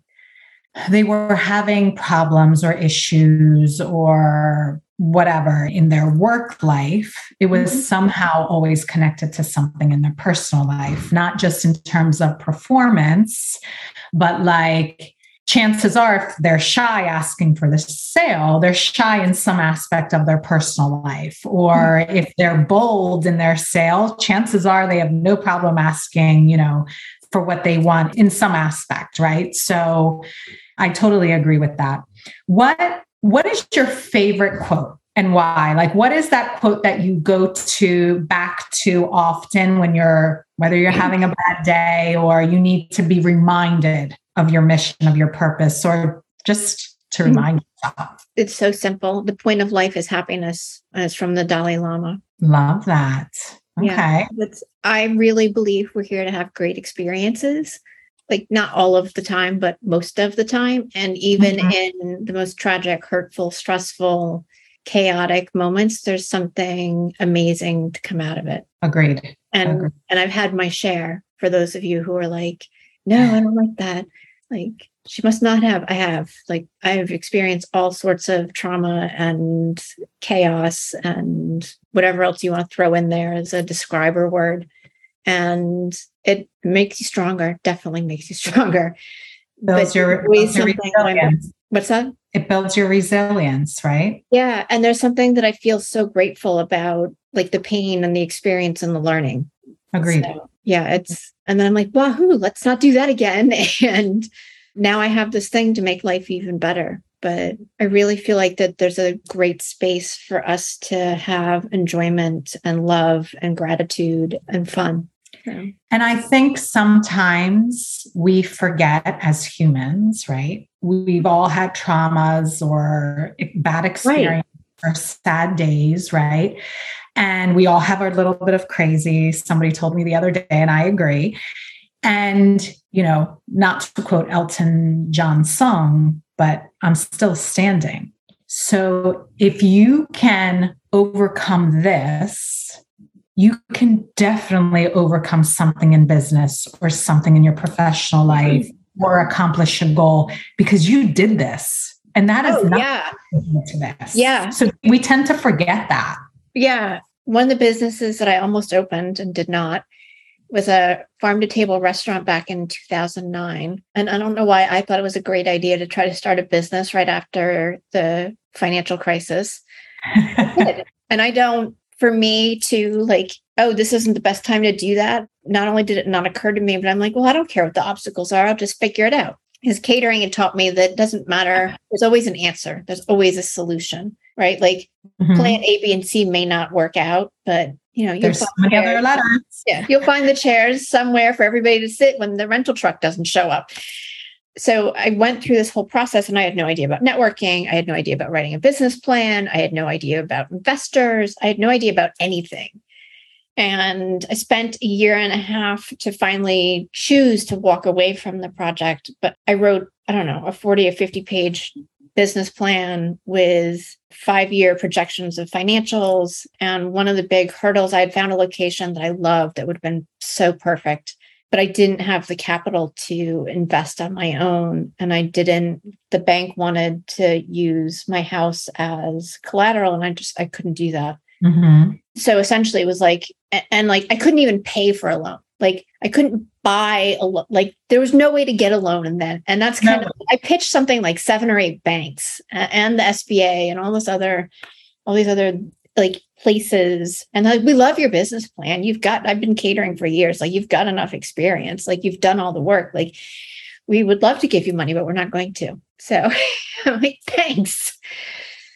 they 0.89 1.03
were 1.03 1.35
having 1.35 1.95
problems 1.95 2.63
or 2.63 2.73
issues 2.73 3.79
or 3.79 4.81
whatever 4.97 5.65
in 5.65 5.89
their 5.89 6.09
work 6.09 6.61
life, 6.63 7.15
it 7.39 7.47
was 7.47 7.71
mm-hmm. 7.71 7.79
somehow 7.79 8.47
always 8.47 8.85
connected 8.85 9.33
to 9.33 9.43
something 9.43 9.91
in 9.91 10.01
their 10.01 10.15
personal 10.17 10.65
life, 10.65 11.11
not 11.11 11.37
just 11.37 11.65
in 11.65 11.73
terms 11.73 12.21
of 12.21 12.39
performance, 12.39 13.59
but 14.13 14.41
like 14.41 15.14
chances 15.47 15.95
are 15.95 16.15
if 16.15 16.35
they're 16.37 16.59
shy 16.59 17.03
asking 17.03 17.55
for 17.55 17.69
the 17.69 17.77
sale 17.77 18.59
they're 18.59 18.73
shy 18.73 19.23
in 19.23 19.33
some 19.33 19.59
aspect 19.59 20.13
of 20.13 20.25
their 20.25 20.37
personal 20.37 21.01
life. 21.03 21.39
Or 21.45 21.75
mm-hmm. 21.75 22.15
if 22.15 22.33
they're 22.37 22.57
bold 22.57 23.25
in 23.25 23.37
their 23.37 23.57
sale 23.57 24.15
chances 24.15 24.65
are 24.65 24.87
they 24.87 24.99
have 24.99 25.11
no 25.11 25.37
problem 25.37 25.77
asking 25.77 26.49
you 26.49 26.57
know 26.57 26.85
for 27.31 27.41
what 27.41 27.63
they 27.63 27.77
want 27.77 28.15
in 28.15 28.29
some 28.29 28.53
aspect 28.53 29.19
right? 29.19 29.55
So 29.55 30.23
i 30.77 30.89
totally 30.89 31.31
agree 31.31 31.57
with 31.57 31.77
that. 31.77 32.03
What 32.47 33.03
what 33.21 33.45
is 33.45 33.67
your 33.75 33.87
favorite 33.87 34.61
quote 34.61 34.97
and 35.15 35.33
why? 35.33 35.73
Like 35.73 35.93
what 35.93 36.11
is 36.11 36.29
that 36.29 36.59
quote 36.59 36.83
that 36.83 37.01
you 37.01 37.15
go 37.15 37.53
to 37.53 38.19
back 38.21 38.69
to 38.71 39.09
often 39.11 39.79
when 39.79 39.93
you're 39.93 40.45
whether 40.57 40.75
you're 40.75 40.91
having 40.91 41.23
a 41.23 41.27
bad 41.27 41.63
day 41.63 42.15
or 42.15 42.41
you 42.41 42.59
need 42.59 42.89
to 42.91 43.03
be 43.03 43.19
reminded 43.19 44.17
of 44.35 44.51
your 44.51 44.61
mission, 44.61 45.07
of 45.07 45.17
your 45.17 45.27
purpose, 45.27 45.85
or 45.85 46.23
just 46.45 46.95
to 47.11 47.23
mm-hmm. 47.23 47.31
remind 47.35 47.65
yourself. 47.83 48.27
It's 48.35 48.55
so 48.55 48.71
simple. 48.71 49.21
The 49.23 49.35
point 49.35 49.61
of 49.61 49.71
life 49.71 49.97
is 49.97 50.07
happiness. 50.07 50.81
And 50.93 51.03
it's 51.03 51.15
from 51.15 51.35
the 51.35 51.43
Dalai 51.43 51.77
Lama. 51.77 52.21
Love 52.41 52.85
that. 52.85 53.31
Okay. 53.79 54.25
Yeah, 54.37 54.47
I 54.83 55.05
really 55.05 55.49
believe 55.49 55.91
we're 55.93 56.03
here 56.03 56.23
to 56.23 56.31
have 56.31 56.53
great 56.53 56.77
experiences. 56.77 57.79
Like 58.29 58.47
not 58.49 58.73
all 58.73 58.95
of 58.95 59.13
the 59.13 59.21
time, 59.21 59.59
but 59.59 59.77
most 59.83 60.19
of 60.19 60.35
the 60.35 60.45
time. 60.45 60.89
And 60.95 61.17
even 61.17 61.57
mm-hmm. 61.57 61.71
in 62.03 62.25
the 62.25 62.33
most 62.33 62.57
tragic, 62.57 63.05
hurtful, 63.05 63.51
stressful, 63.51 64.45
chaotic 64.85 65.53
moments, 65.53 66.01
there's 66.01 66.27
something 66.27 67.13
amazing 67.19 67.91
to 67.91 68.01
come 68.01 68.21
out 68.21 68.37
of 68.37 68.47
it. 68.47 68.65
Agreed. 68.81 69.37
And 69.53 69.71
Agreed. 69.71 69.91
and 70.09 70.19
I've 70.19 70.29
had 70.29 70.53
my 70.53 70.69
share 70.69 71.23
for 71.37 71.49
those 71.49 71.75
of 71.75 71.83
you 71.83 72.01
who 72.01 72.15
are 72.15 72.27
like, 72.27 72.65
no, 73.05 73.35
I 73.35 73.39
don't 73.39 73.55
like 73.55 73.75
that 73.77 74.05
like 74.51 74.89
she 75.07 75.21
must 75.23 75.41
not 75.41 75.63
have 75.63 75.83
i 75.87 75.93
have 75.93 76.31
like 76.47 76.67
i 76.83 76.91
have 76.91 77.11
experienced 77.11 77.67
all 77.73 77.91
sorts 77.91 78.29
of 78.29 78.53
trauma 78.53 79.11
and 79.15 79.83
chaos 80.21 80.93
and 81.03 81.75
whatever 81.91 82.23
else 82.23 82.43
you 82.43 82.51
want 82.51 82.69
to 82.69 82.75
throw 82.75 82.93
in 82.93 83.09
there 83.09 83.33
as 83.33 83.53
a 83.53 83.63
describer 83.63 84.29
word. 84.29 84.67
And 85.25 85.97
it 86.23 86.49
makes 86.63 86.99
you 86.99 87.05
stronger 87.05 87.57
definitely 87.63 88.01
makes 88.01 88.29
you 88.29 88.35
stronger. 88.45 88.95
Builds 89.63 89.93
but 89.93 89.95
your, 89.95 90.29
builds 90.29 90.57
your 90.57 90.65
resilience. 90.65 91.51
what's 91.69 91.87
that? 91.87 92.07
It 92.33 92.49
builds 92.49 92.75
your 92.75 92.89
resilience 92.89 93.83
right? 93.83 94.25
Yeah 94.31 94.65
and 94.69 94.83
there's 94.83 94.99
something 94.99 95.35
that 95.35 95.45
i 95.45 95.53
feel 95.53 95.79
so 95.79 96.05
grateful 96.05 96.59
about 96.59 97.15
like 97.33 97.51
the 97.51 97.59
pain 97.59 98.03
and 98.03 98.15
the 98.15 98.21
experience 98.21 98.83
and 98.83 98.93
the 98.93 98.99
learning. 98.99 99.49
Agreed. 99.93 100.23
So, 100.23 100.49
yeah, 100.65 100.95
it's, 100.95 101.33
and 101.47 101.59
then 101.59 101.67
I'm 101.67 101.73
like, 101.73 101.91
wahoo, 101.93 102.33
let's 102.33 102.65
not 102.65 102.79
do 102.79 102.93
that 102.93 103.09
again. 103.09 103.53
And 103.81 104.27
now 104.75 104.99
I 104.99 105.07
have 105.07 105.31
this 105.31 105.47
thing 105.47 105.73
to 105.75 105.81
make 105.81 106.03
life 106.03 106.29
even 106.29 106.57
better. 106.57 107.01
But 107.21 107.55
I 107.79 107.85
really 107.85 108.17
feel 108.17 108.35
like 108.35 108.57
that 108.57 108.77
there's 108.77 108.99
a 108.99 109.19
great 109.29 109.61
space 109.61 110.15
for 110.15 110.47
us 110.47 110.77
to 110.79 111.15
have 111.15 111.67
enjoyment 111.71 112.55
and 112.63 112.85
love 112.85 113.33
and 113.41 113.55
gratitude 113.55 114.37
and 114.47 114.69
fun. 114.69 115.09
Yeah. 115.45 115.65
And 115.91 116.03
I 116.03 116.17
think 116.17 116.57
sometimes 116.57 118.07
we 118.15 118.41
forget 118.41 119.03
as 119.21 119.45
humans, 119.45 120.27
right? 120.27 120.67
We've 120.81 121.25
all 121.25 121.47
had 121.47 121.75
traumas 121.75 122.61
or 122.65 123.35
bad 123.55 123.85
experiences 123.85 124.43
right. 124.83 124.91
or 124.91 124.95
sad 124.95 125.55
days, 125.55 126.11
right? 126.11 126.57
And 127.15 127.55
we 127.55 127.65
all 127.65 127.79
have 127.79 128.01
our 128.01 128.13
little 128.13 128.33
bit 128.33 128.53
of 128.53 128.67
crazy. 128.67 129.31
Somebody 129.31 129.71
told 129.71 129.95
me 129.95 130.03
the 130.03 130.15
other 130.15 130.31
day, 130.31 130.45
and 130.49 130.69
I 130.69 130.83
agree. 130.83 131.37
And, 132.03 132.73
you 132.91 133.03
know, 133.03 133.41
not 133.47 133.81
to 133.95 134.01
quote 134.01 134.29
Elton 134.29 135.11
John's 135.11 135.55
song, 135.55 136.21
but 136.37 136.63
I'm 136.81 136.95
still 136.95 137.35
standing. 137.35 138.11
So 138.47 139.27
if 139.37 139.63
you 139.63 140.07
can 140.13 140.75
overcome 140.93 141.81
this, 141.81 142.79
you 143.35 143.55
can 143.73 144.07
definitely 144.15 144.87
overcome 144.93 145.43
something 145.43 145.93
in 145.93 146.07
business 146.07 146.67
or 146.79 146.89
something 146.89 147.35
in 147.35 147.43
your 147.43 147.53
professional 147.53 148.21
mm-hmm. 148.21 148.59
life 148.59 148.67
or 148.99 149.19
accomplish 149.19 149.81
a 149.81 149.93
goal 149.93 150.31
because 150.57 150.87
you 150.87 151.11
did 151.11 151.37
this. 151.37 151.99
And 152.13 152.29
that 152.29 152.45
is 152.45 152.55
oh, 152.55 152.63
not 152.63 152.79
yeah. 152.79 153.11
to 153.33 153.77
this. 153.77 154.15
Yeah. 154.15 154.49
So 154.51 154.69
we 154.87 154.99
tend 154.99 155.27
to 155.27 155.33
forget 155.33 155.89
that. 155.89 156.17
Yeah. 156.55 157.01
One 157.25 157.43
of 157.43 157.49
the 157.49 157.55
businesses 157.55 158.17
that 158.17 158.27
I 158.27 158.37
almost 158.37 158.73
opened 158.73 159.19
and 159.19 159.35
did 159.35 159.49
not 159.49 159.83
was 160.49 160.67
a 160.67 161.05
farm 161.19 161.41
to 161.41 161.47
table 161.47 161.81
restaurant 161.81 162.25
back 162.25 162.49
in 162.49 162.67
2009. 162.67 163.83
And 163.93 164.09
I 164.09 164.17
don't 164.17 164.35
know 164.35 164.45
why 164.45 164.67
I 164.69 164.81
thought 164.81 164.99
it 164.99 165.03
was 165.03 165.15
a 165.15 165.21
great 165.21 165.47
idea 165.47 165.77
to 165.77 165.87
try 165.87 166.07
to 166.07 166.13
start 166.13 166.39
a 166.39 166.43
business 166.43 166.93
right 166.93 167.09
after 167.09 167.79
the 167.91 168.35
financial 168.53 168.97
crisis. 168.97 169.61
and 171.09 171.21
I 171.21 171.31
don't, 171.31 171.75
for 171.97 172.11
me 172.11 172.59
to 172.59 172.99
like, 172.99 173.31
oh, 173.57 173.73
this 173.73 173.91
isn't 173.91 174.13
the 174.13 174.19
best 174.19 174.45
time 174.45 174.63
to 174.63 174.75
do 174.75 174.95
that. 174.95 175.27
Not 175.45 175.67
only 175.67 175.83
did 175.83 175.97
it 175.97 176.07
not 176.07 176.27
occur 176.27 176.51
to 176.51 176.61
me, 176.61 176.77
but 176.77 176.87
I'm 176.87 176.99
like, 176.99 177.15
well, 177.15 177.25
I 177.25 177.33
don't 177.33 177.49
care 177.49 177.65
what 177.65 177.73
the 177.73 177.83
obstacles 177.83 178.31
are. 178.31 178.47
I'll 178.47 178.55
just 178.55 178.79
figure 178.79 179.05
it 179.05 179.13
out. 179.13 179.37
His 179.61 179.79
catering 179.79 180.21
had 180.21 180.31
taught 180.31 180.55
me 180.55 180.69
that 180.69 180.91
it 180.91 180.97
doesn't 180.97 181.27
matter. 181.27 181.67
Uh-huh. 181.67 181.77
There's 181.89 182.03
always 182.03 182.27
an 182.27 182.35
answer. 182.35 182.83
There's 182.85 183.05
always 183.05 183.37
a 183.37 183.43
solution 183.43 184.15
right? 184.37 184.59
Like 184.59 184.89
mm-hmm. 185.21 185.35
plan 185.35 185.63
A, 185.63 185.81
B, 185.81 185.93
and 185.93 186.05
C 186.05 186.25
may 186.25 186.45
not 186.45 186.71
work 186.71 186.97
out, 186.97 187.31
but 187.45 187.71
you 187.93 188.05
know, 188.05 188.13
you'll 188.13 188.21
There's 188.21 188.39
find 188.39 188.71
so 188.71 188.77
other 188.77 189.01
letters. 189.01 189.63
Yeah, 189.65 189.85
you'll 189.87 190.03
find 190.03 190.27
the 190.27 190.35
chairs 190.35 190.87
somewhere 190.87 191.33
for 191.33 191.43
everybody 191.43 191.79
to 191.79 191.89
sit 191.89 192.19
when 192.19 192.37
the 192.37 192.47
rental 192.47 192.73
truck 192.73 193.01
doesn't 193.01 193.25
show 193.25 193.49
up. 193.49 193.71
So 194.57 194.93
I 194.95 195.09
went 195.11 195.43
through 195.43 195.55
this 195.55 195.69
whole 195.69 195.85
process 195.85 196.29
and 196.29 196.39
I 196.39 196.43
had 196.43 196.55
no 196.55 196.65
idea 196.65 196.85
about 196.85 197.03
networking. 197.03 197.67
I 197.67 197.75
had 197.75 197.87
no 197.87 197.93
idea 197.93 198.15
about 198.15 198.31
writing 198.31 198.53
a 198.53 198.59
business 198.59 198.97
plan. 198.97 199.47
I 199.49 199.57
had 199.57 199.73
no 199.73 199.87
idea 199.87 200.19
about 200.19 200.51
investors. 200.51 201.35
I 201.41 201.47
had 201.47 201.59
no 201.59 201.69
idea 201.69 201.91
about 201.91 202.11
anything. 202.19 202.69
And 203.57 204.25
I 204.29 204.33
spent 204.33 204.77
a 204.81 204.85
year 204.85 205.15
and 205.15 205.31
a 205.31 205.37
half 205.37 205.93
to 205.99 206.11
finally 206.11 206.89
choose 206.91 207.45
to 207.45 207.55
walk 207.55 207.85
away 207.85 208.15
from 208.15 208.39
the 208.39 208.49
project. 208.49 209.11
But 209.21 209.37
I 209.47 209.53
wrote, 209.53 209.87
I 210.07 210.13
don't 210.13 210.25
know, 210.25 210.45
a 210.45 210.51
40 210.51 210.89
or 210.89 210.91
50 210.91 211.23
page 211.23 211.73
business 212.15 212.49
plan 212.49 213.19
with 213.25 213.95
five 214.11 214.53
year 214.53 214.75
projections 214.75 215.37
of 215.37 215.49
financials. 215.49 216.47
And 216.59 216.93
one 216.93 217.07
of 217.07 217.17
the 217.17 217.23
big 217.23 217.51
hurdles, 217.51 217.93
I 217.93 217.99
had 217.99 218.13
found 218.13 218.31
a 218.31 218.37
location 218.37 218.93
that 218.93 219.03
I 219.03 219.09
loved 219.09 219.57
that 219.57 219.67
would 219.67 219.75
have 219.75 219.81
been 219.81 220.07
so 220.21 220.53
perfect, 220.53 221.15
but 221.51 221.59
I 221.59 221.65
didn't 221.65 222.01
have 222.01 222.27
the 222.27 222.35
capital 222.35 222.93
to 223.07 223.45
invest 223.49 223.99
on 223.99 224.13
my 224.13 224.35
own. 224.35 224.93
And 224.97 225.13
I 225.13 225.23
didn't, 225.23 225.81
the 226.11 226.19
bank 226.19 226.55
wanted 226.55 227.05
to 227.07 227.43
use 227.47 228.05
my 228.07 228.21
house 228.21 228.69
as 228.75 229.37
collateral. 229.43 229.93
And 229.93 230.03
I 230.03 230.13
just, 230.13 230.39
I 230.39 230.45
couldn't 230.45 230.73
do 230.73 230.91
that. 230.91 231.17
Mm-hmm. 231.43 231.91
So 232.15 232.39
essentially, 232.39 232.81
it 232.81 232.87
was 232.87 233.01
like, 233.01 233.27
and 233.71 233.87
like, 233.89 234.07
I 234.09 234.15
couldn't 234.15 234.39
even 234.39 234.63
pay 234.63 234.93
for 234.93 235.09
a 235.09 235.17
loan. 235.17 235.39
Like, 235.59 235.85
I 236.03 236.09
couldn't 236.09 236.47
buy 236.65 237.15
a 237.21 237.25
lo- 237.25 237.45
like 237.49 237.77
there 237.89 237.99
was 237.99 238.13
no 238.13 238.31
way 238.31 238.43
to 238.43 238.51
get 238.51 238.71
a 238.71 238.77
loan 238.77 239.05
and 239.05 239.21
then. 239.21 239.43
And 239.47 239.61
that's 239.61 239.79
kind 239.79 240.01
no. 240.01 240.07
of 240.07 240.13
I 240.29 240.37
pitched 240.37 240.69
something 240.69 241.01
like 241.01 241.19
seven 241.19 241.51
or 241.51 241.59
eight 241.59 241.83
banks 241.83 242.41
and 242.51 242.97
the 242.97 243.03
SBA 243.03 243.69
and 243.69 243.79
all 243.79 243.91
this 243.91 244.07
other 244.07 244.49
all 245.05 245.13
these 245.13 245.27
other 245.27 245.59
like 245.95 246.21
places. 246.41 247.25
And 247.33 247.45
like 247.45 247.61
we 247.61 247.75
love 247.75 247.99
your 247.99 248.09
business 248.09 248.47
plan. 248.47 248.83
You've 248.83 248.99
got 248.99 249.29
I've 249.29 249.39
been 249.39 249.55
catering 249.55 249.95
for 249.95 250.07
years. 250.07 250.41
Like 250.41 250.51
you've 250.51 250.67
got 250.67 250.87
enough 250.87 251.13
experience. 251.13 251.87
Like 251.87 252.03
you've 252.03 252.19
done 252.19 252.39
all 252.39 252.51
the 252.51 252.59
work. 252.59 252.91
Like 252.95 253.15
we 253.87 254.03
would 254.03 254.23
love 254.23 254.39
to 254.39 254.47
give 254.47 254.65
you 254.65 254.73
money 254.73 254.95
but 254.95 255.05
we're 255.05 255.13
not 255.13 255.31
going 255.31 255.53
to. 255.53 255.79
So 255.99 256.29
I'm 256.85 256.99
like 256.99 257.19
thanks. 257.27 257.97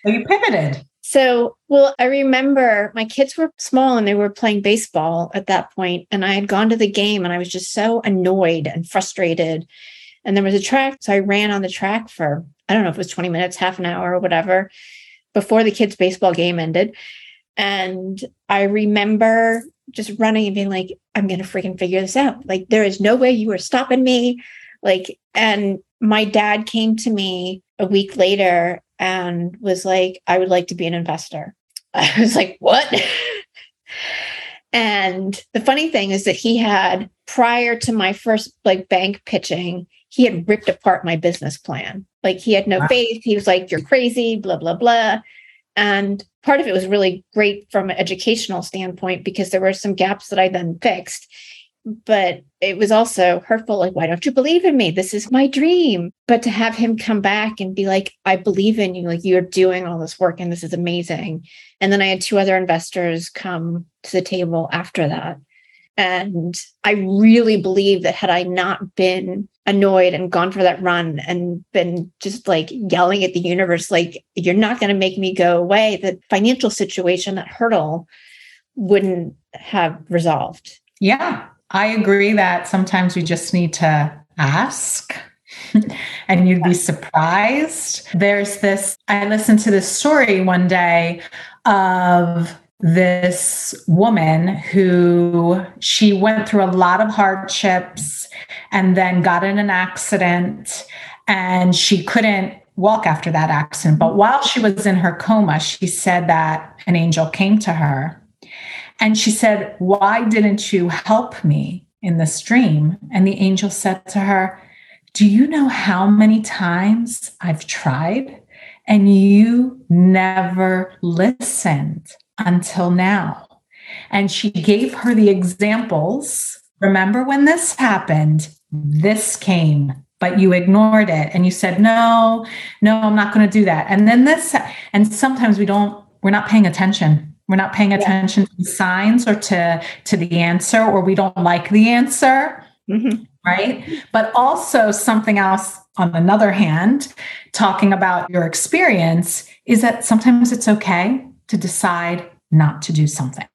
So 0.05 0.11
you 0.11 0.23
pivoted 0.25 0.85
so, 1.09 1.57
well, 1.67 1.95
I 1.97 2.05
remember 2.05 2.91
my 2.93 3.03
kids 3.03 3.35
were 3.35 3.51
small 3.57 3.97
and 3.97 4.07
they 4.07 4.13
were 4.13 4.29
playing 4.29 4.61
baseball 4.61 5.31
at 5.33 5.47
that 5.47 5.73
point, 5.73 6.07
and 6.11 6.23
I 6.23 6.33
had 6.33 6.47
gone 6.47 6.69
to 6.69 6.75
the 6.75 6.87
game 6.87 7.25
and 7.25 7.33
I 7.33 7.39
was 7.39 7.49
just 7.49 7.73
so 7.73 7.99
annoyed 8.01 8.67
and 8.67 8.87
frustrated. 8.87 9.65
And 10.23 10.37
there 10.37 10.43
was 10.43 10.53
a 10.53 10.61
track, 10.61 10.99
so 11.01 11.11
I 11.11 11.17
ran 11.17 11.49
on 11.49 11.63
the 11.63 11.67
track 11.67 12.09
for 12.09 12.45
I 12.67 12.75
don't 12.75 12.83
know 12.83 12.91
if 12.91 12.95
it 12.95 12.99
was 12.99 13.07
20 13.07 13.27
minutes, 13.27 13.57
half 13.57 13.79
an 13.79 13.87
hour, 13.87 14.13
or 14.13 14.19
whatever, 14.19 14.69
before 15.33 15.63
the 15.63 15.71
kids' 15.71 15.95
baseball 15.95 16.31
game 16.31 16.59
ended. 16.59 16.95
And 17.57 18.23
I 18.47 18.63
remember 18.65 19.63
just 19.89 20.11
running 20.19 20.45
and 20.45 20.53
being 20.53 20.69
like, 20.69 20.95
I'm 21.15 21.25
going 21.25 21.41
to 21.41 21.43
freaking 21.43 21.79
figure 21.79 22.01
this 22.01 22.17
out. 22.17 22.45
Like, 22.45 22.67
there 22.69 22.83
is 22.83 23.01
no 23.01 23.15
way 23.15 23.31
you 23.31 23.51
are 23.51 23.57
stopping 23.57 24.03
me. 24.03 24.43
Like, 24.83 25.19
and 25.33 25.79
my 25.99 26.23
dad 26.23 26.67
came 26.67 26.97
to 26.97 27.09
me 27.09 27.63
a 27.79 27.87
week 27.87 28.15
later 28.15 28.83
and 28.99 29.57
was 29.59 29.85
like, 29.85 30.21
I 30.27 30.37
would 30.37 30.49
like 30.49 30.67
to 30.67 30.75
be 30.75 30.85
an 30.85 30.93
investor. 30.93 31.55
I 31.93 32.13
was 32.19 32.35
like, 32.35 32.57
what? 32.59 32.93
and 34.73 35.43
the 35.53 35.61
funny 35.61 35.89
thing 35.89 36.11
is 36.11 36.25
that 36.25 36.35
he 36.35 36.57
had, 36.57 37.09
prior 37.25 37.77
to 37.79 37.93
my 37.93 38.13
first 38.13 38.53
like 38.65 38.89
bank 38.89 39.21
pitching, 39.25 39.87
he 40.09 40.25
had 40.25 40.47
ripped 40.47 40.69
apart 40.69 41.05
my 41.05 41.15
business 41.15 41.57
plan. 41.57 42.05
Like 42.23 42.37
he 42.37 42.53
had 42.53 42.67
no 42.67 42.79
wow. 42.79 42.87
faith. 42.87 43.21
He 43.23 43.35
was 43.35 43.47
like, 43.47 43.71
you're 43.71 43.81
crazy, 43.81 44.35
blah, 44.35 44.57
blah, 44.57 44.73
blah. 44.73 45.19
And 45.75 46.23
part 46.43 46.59
of 46.59 46.67
it 46.67 46.73
was 46.73 46.87
really 46.87 47.23
great 47.33 47.67
from 47.71 47.89
an 47.89 47.97
educational 47.97 48.61
standpoint 48.61 49.23
because 49.23 49.51
there 49.51 49.61
were 49.61 49.73
some 49.73 49.93
gaps 49.93 50.27
that 50.27 50.39
I 50.39 50.49
then 50.49 50.77
fixed. 50.81 51.27
But 51.85 52.43
it 52.61 52.77
was 52.77 52.91
also 52.91 53.39
hurtful. 53.39 53.79
Like, 53.79 53.93
why 53.93 54.05
don't 54.05 54.25
you 54.25 54.31
believe 54.31 54.65
in 54.65 54.75
me? 54.75 54.91
This 54.91 55.13
is 55.13 55.31
my 55.31 55.47
dream. 55.47 56.11
But 56.27 56.43
to 56.43 56.49
have 56.49 56.75
him 56.75 56.97
come 56.97 57.21
back 57.21 57.59
and 57.59 57.75
be 57.75 57.87
like, 57.87 58.13
I 58.25 58.35
believe 58.35 58.79
in 58.79 58.95
you. 58.95 59.07
Like, 59.07 59.23
you're 59.23 59.41
doing 59.41 59.87
all 59.87 59.97
this 59.97 60.19
work 60.19 60.39
and 60.39 60.51
this 60.51 60.63
is 60.63 60.73
amazing. 60.73 61.45
And 61.79 61.91
then 61.91 62.01
I 62.01 62.07
had 62.07 62.21
two 62.21 62.37
other 62.37 62.57
investors 62.57 63.29
come 63.29 63.85
to 64.03 64.11
the 64.11 64.21
table 64.21 64.69
after 64.71 65.07
that. 65.07 65.37
And 65.95 66.55
I 66.83 66.91
really 66.91 67.61
believe 67.61 68.03
that 68.03 68.15
had 68.15 68.29
I 68.29 68.43
not 68.43 68.95
been 68.95 69.49
annoyed 69.65 70.13
and 70.13 70.31
gone 70.31 70.51
for 70.51 70.63
that 70.63 70.81
run 70.81 71.19
and 71.19 71.63
been 71.73 72.11
just 72.21 72.47
like 72.47 72.69
yelling 72.71 73.23
at 73.23 73.33
the 73.33 73.41
universe, 73.41 73.91
like, 73.91 74.23
you're 74.35 74.53
not 74.53 74.79
going 74.79 74.91
to 74.91 74.97
make 74.97 75.17
me 75.17 75.33
go 75.33 75.57
away, 75.57 75.99
the 76.01 76.19
financial 76.29 76.69
situation, 76.69 77.35
that 77.35 77.47
hurdle 77.47 78.07
wouldn't 78.75 79.35
have 79.53 80.01
resolved. 80.09 80.79
Yeah, 81.01 81.47
I 81.71 81.87
agree 81.87 82.33
that 82.33 82.67
sometimes 82.67 83.15
we 83.15 83.23
just 83.23 83.53
need 83.53 83.73
to 83.73 84.19
ask. 84.37 85.13
and 86.27 86.47
you'd 86.47 86.63
be 86.63 86.73
surprised. 86.73 88.07
There's 88.13 88.57
this, 88.59 88.97
I 89.07 89.27
listened 89.27 89.59
to 89.59 89.71
this 89.71 89.87
story 89.87 90.41
one 90.41 90.67
day 90.67 91.21
of 91.65 92.55
this 92.79 93.75
woman 93.87 94.47
who 94.47 95.63
she 95.79 96.13
went 96.13 96.47
through 96.47 96.63
a 96.63 96.71
lot 96.71 97.01
of 97.01 97.09
hardships 97.09 98.27
and 98.71 98.95
then 98.95 99.21
got 99.21 99.43
in 99.43 99.59
an 99.59 99.69
accident 99.69 100.85
and 101.27 101.75
she 101.75 102.03
couldn't 102.03 102.53
walk 102.77 103.05
after 103.05 103.29
that 103.29 103.49
accident 103.49 103.99
but 103.99 104.15
while 104.15 104.41
she 104.41 104.61
was 104.61 104.85
in 104.85 104.95
her 104.95 105.13
coma 105.17 105.59
she 105.59 105.85
said 105.85 106.29
that 106.29 106.79
an 106.87 106.95
angel 106.95 107.29
came 107.29 107.59
to 107.59 107.73
her 107.73 108.18
and 108.99 109.17
she 109.17 109.31
said 109.31 109.75
why 109.79 110.27
didn't 110.27 110.73
you 110.73 110.89
help 110.89 111.43
me 111.43 111.85
in 112.01 112.17
this 112.17 112.41
dream 112.41 112.97
and 113.11 113.27
the 113.27 113.39
angel 113.39 113.69
said 113.69 114.05
to 114.05 114.19
her 114.19 114.61
do 115.13 115.25
you 115.25 115.47
know 115.47 115.67
how 115.67 116.07
many 116.07 116.41
times 116.41 117.31
i've 117.41 117.65
tried 117.65 118.41
and 118.89 119.13
you 119.15 119.79
never 119.87 120.91
listened 121.01 122.11
until 122.39 122.89
now. 122.89 123.61
And 124.09 124.31
she 124.31 124.49
gave 124.49 124.93
her 124.95 125.13
the 125.13 125.29
examples. 125.29 126.59
Remember 126.81 127.23
when 127.23 127.45
this 127.45 127.75
happened? 127.75 128.49
This 128.71 129.35
came, 129.35 129.93
but 130.19 130.39
you 130.39 130.53
ignored 130.53 131.09
it 131.09 131.29
and 131.33 131.45
you 131.45 131.51
said, 131.51 131.79
no, 131.79 132.45
no, 132.81 132.95
I'm 132.95 133.15
not 133.15 133.33
going 133.33 133.47
to 133.47 133.51
do 133.51 133.65
that. 133.65 133.85
And 133.89 134.07
then 134.07 134.25
this, 134.25 134.55
and 134.91 135.11
sometimes 135.11 135.59
we 135.59 135.65
don't, 135.65 136.03
we're 136.23 136.31
not 136.31 136.49
paying 136.49 136.65
attention. 136.65 137.28
We're 137.49 137.57
not 137.57 137.73
paying 137.73 137.91
attention 137.91 138.43
yeah. 138.43 138.47
to 138.47 138.55
the 138.57 138.63
signs 138.63 139.27
or 139.27 139.35
to, 139.35 139.83
to 140.05 140.15
the 140.15 140.39
answer, 140.39 140.81
or 140.81 141.01
we 141.01 141.15
don't 141.15 141.35
like 141.35 141.69
the 141.69 141.89
answer. 141.89 142.63
Mm-hmm. 142.89 143.23
Right. 143.45 143.83
But 144.13 144.31
also, 144.35 144.91
something 144.91 145.39
else 145.39 145.77
on 145.97 146.15
another 146.15 146.51
hand, 146.51 147.13
talking 147.51 147.91
about 147.91 148.29
your 148.29 148.45
experience 148.45 149.49
is 149.65 149.81
that 149.81 150.05
sometimes 150.05 150.51
it's 150.51 150.67
okay 150.67 151.25
to 151.47 151.57
decide 151.57 152.29
not 152.51 152.81
to 152.83 152.93
do 152.93 153.07
something. 153.07 153.47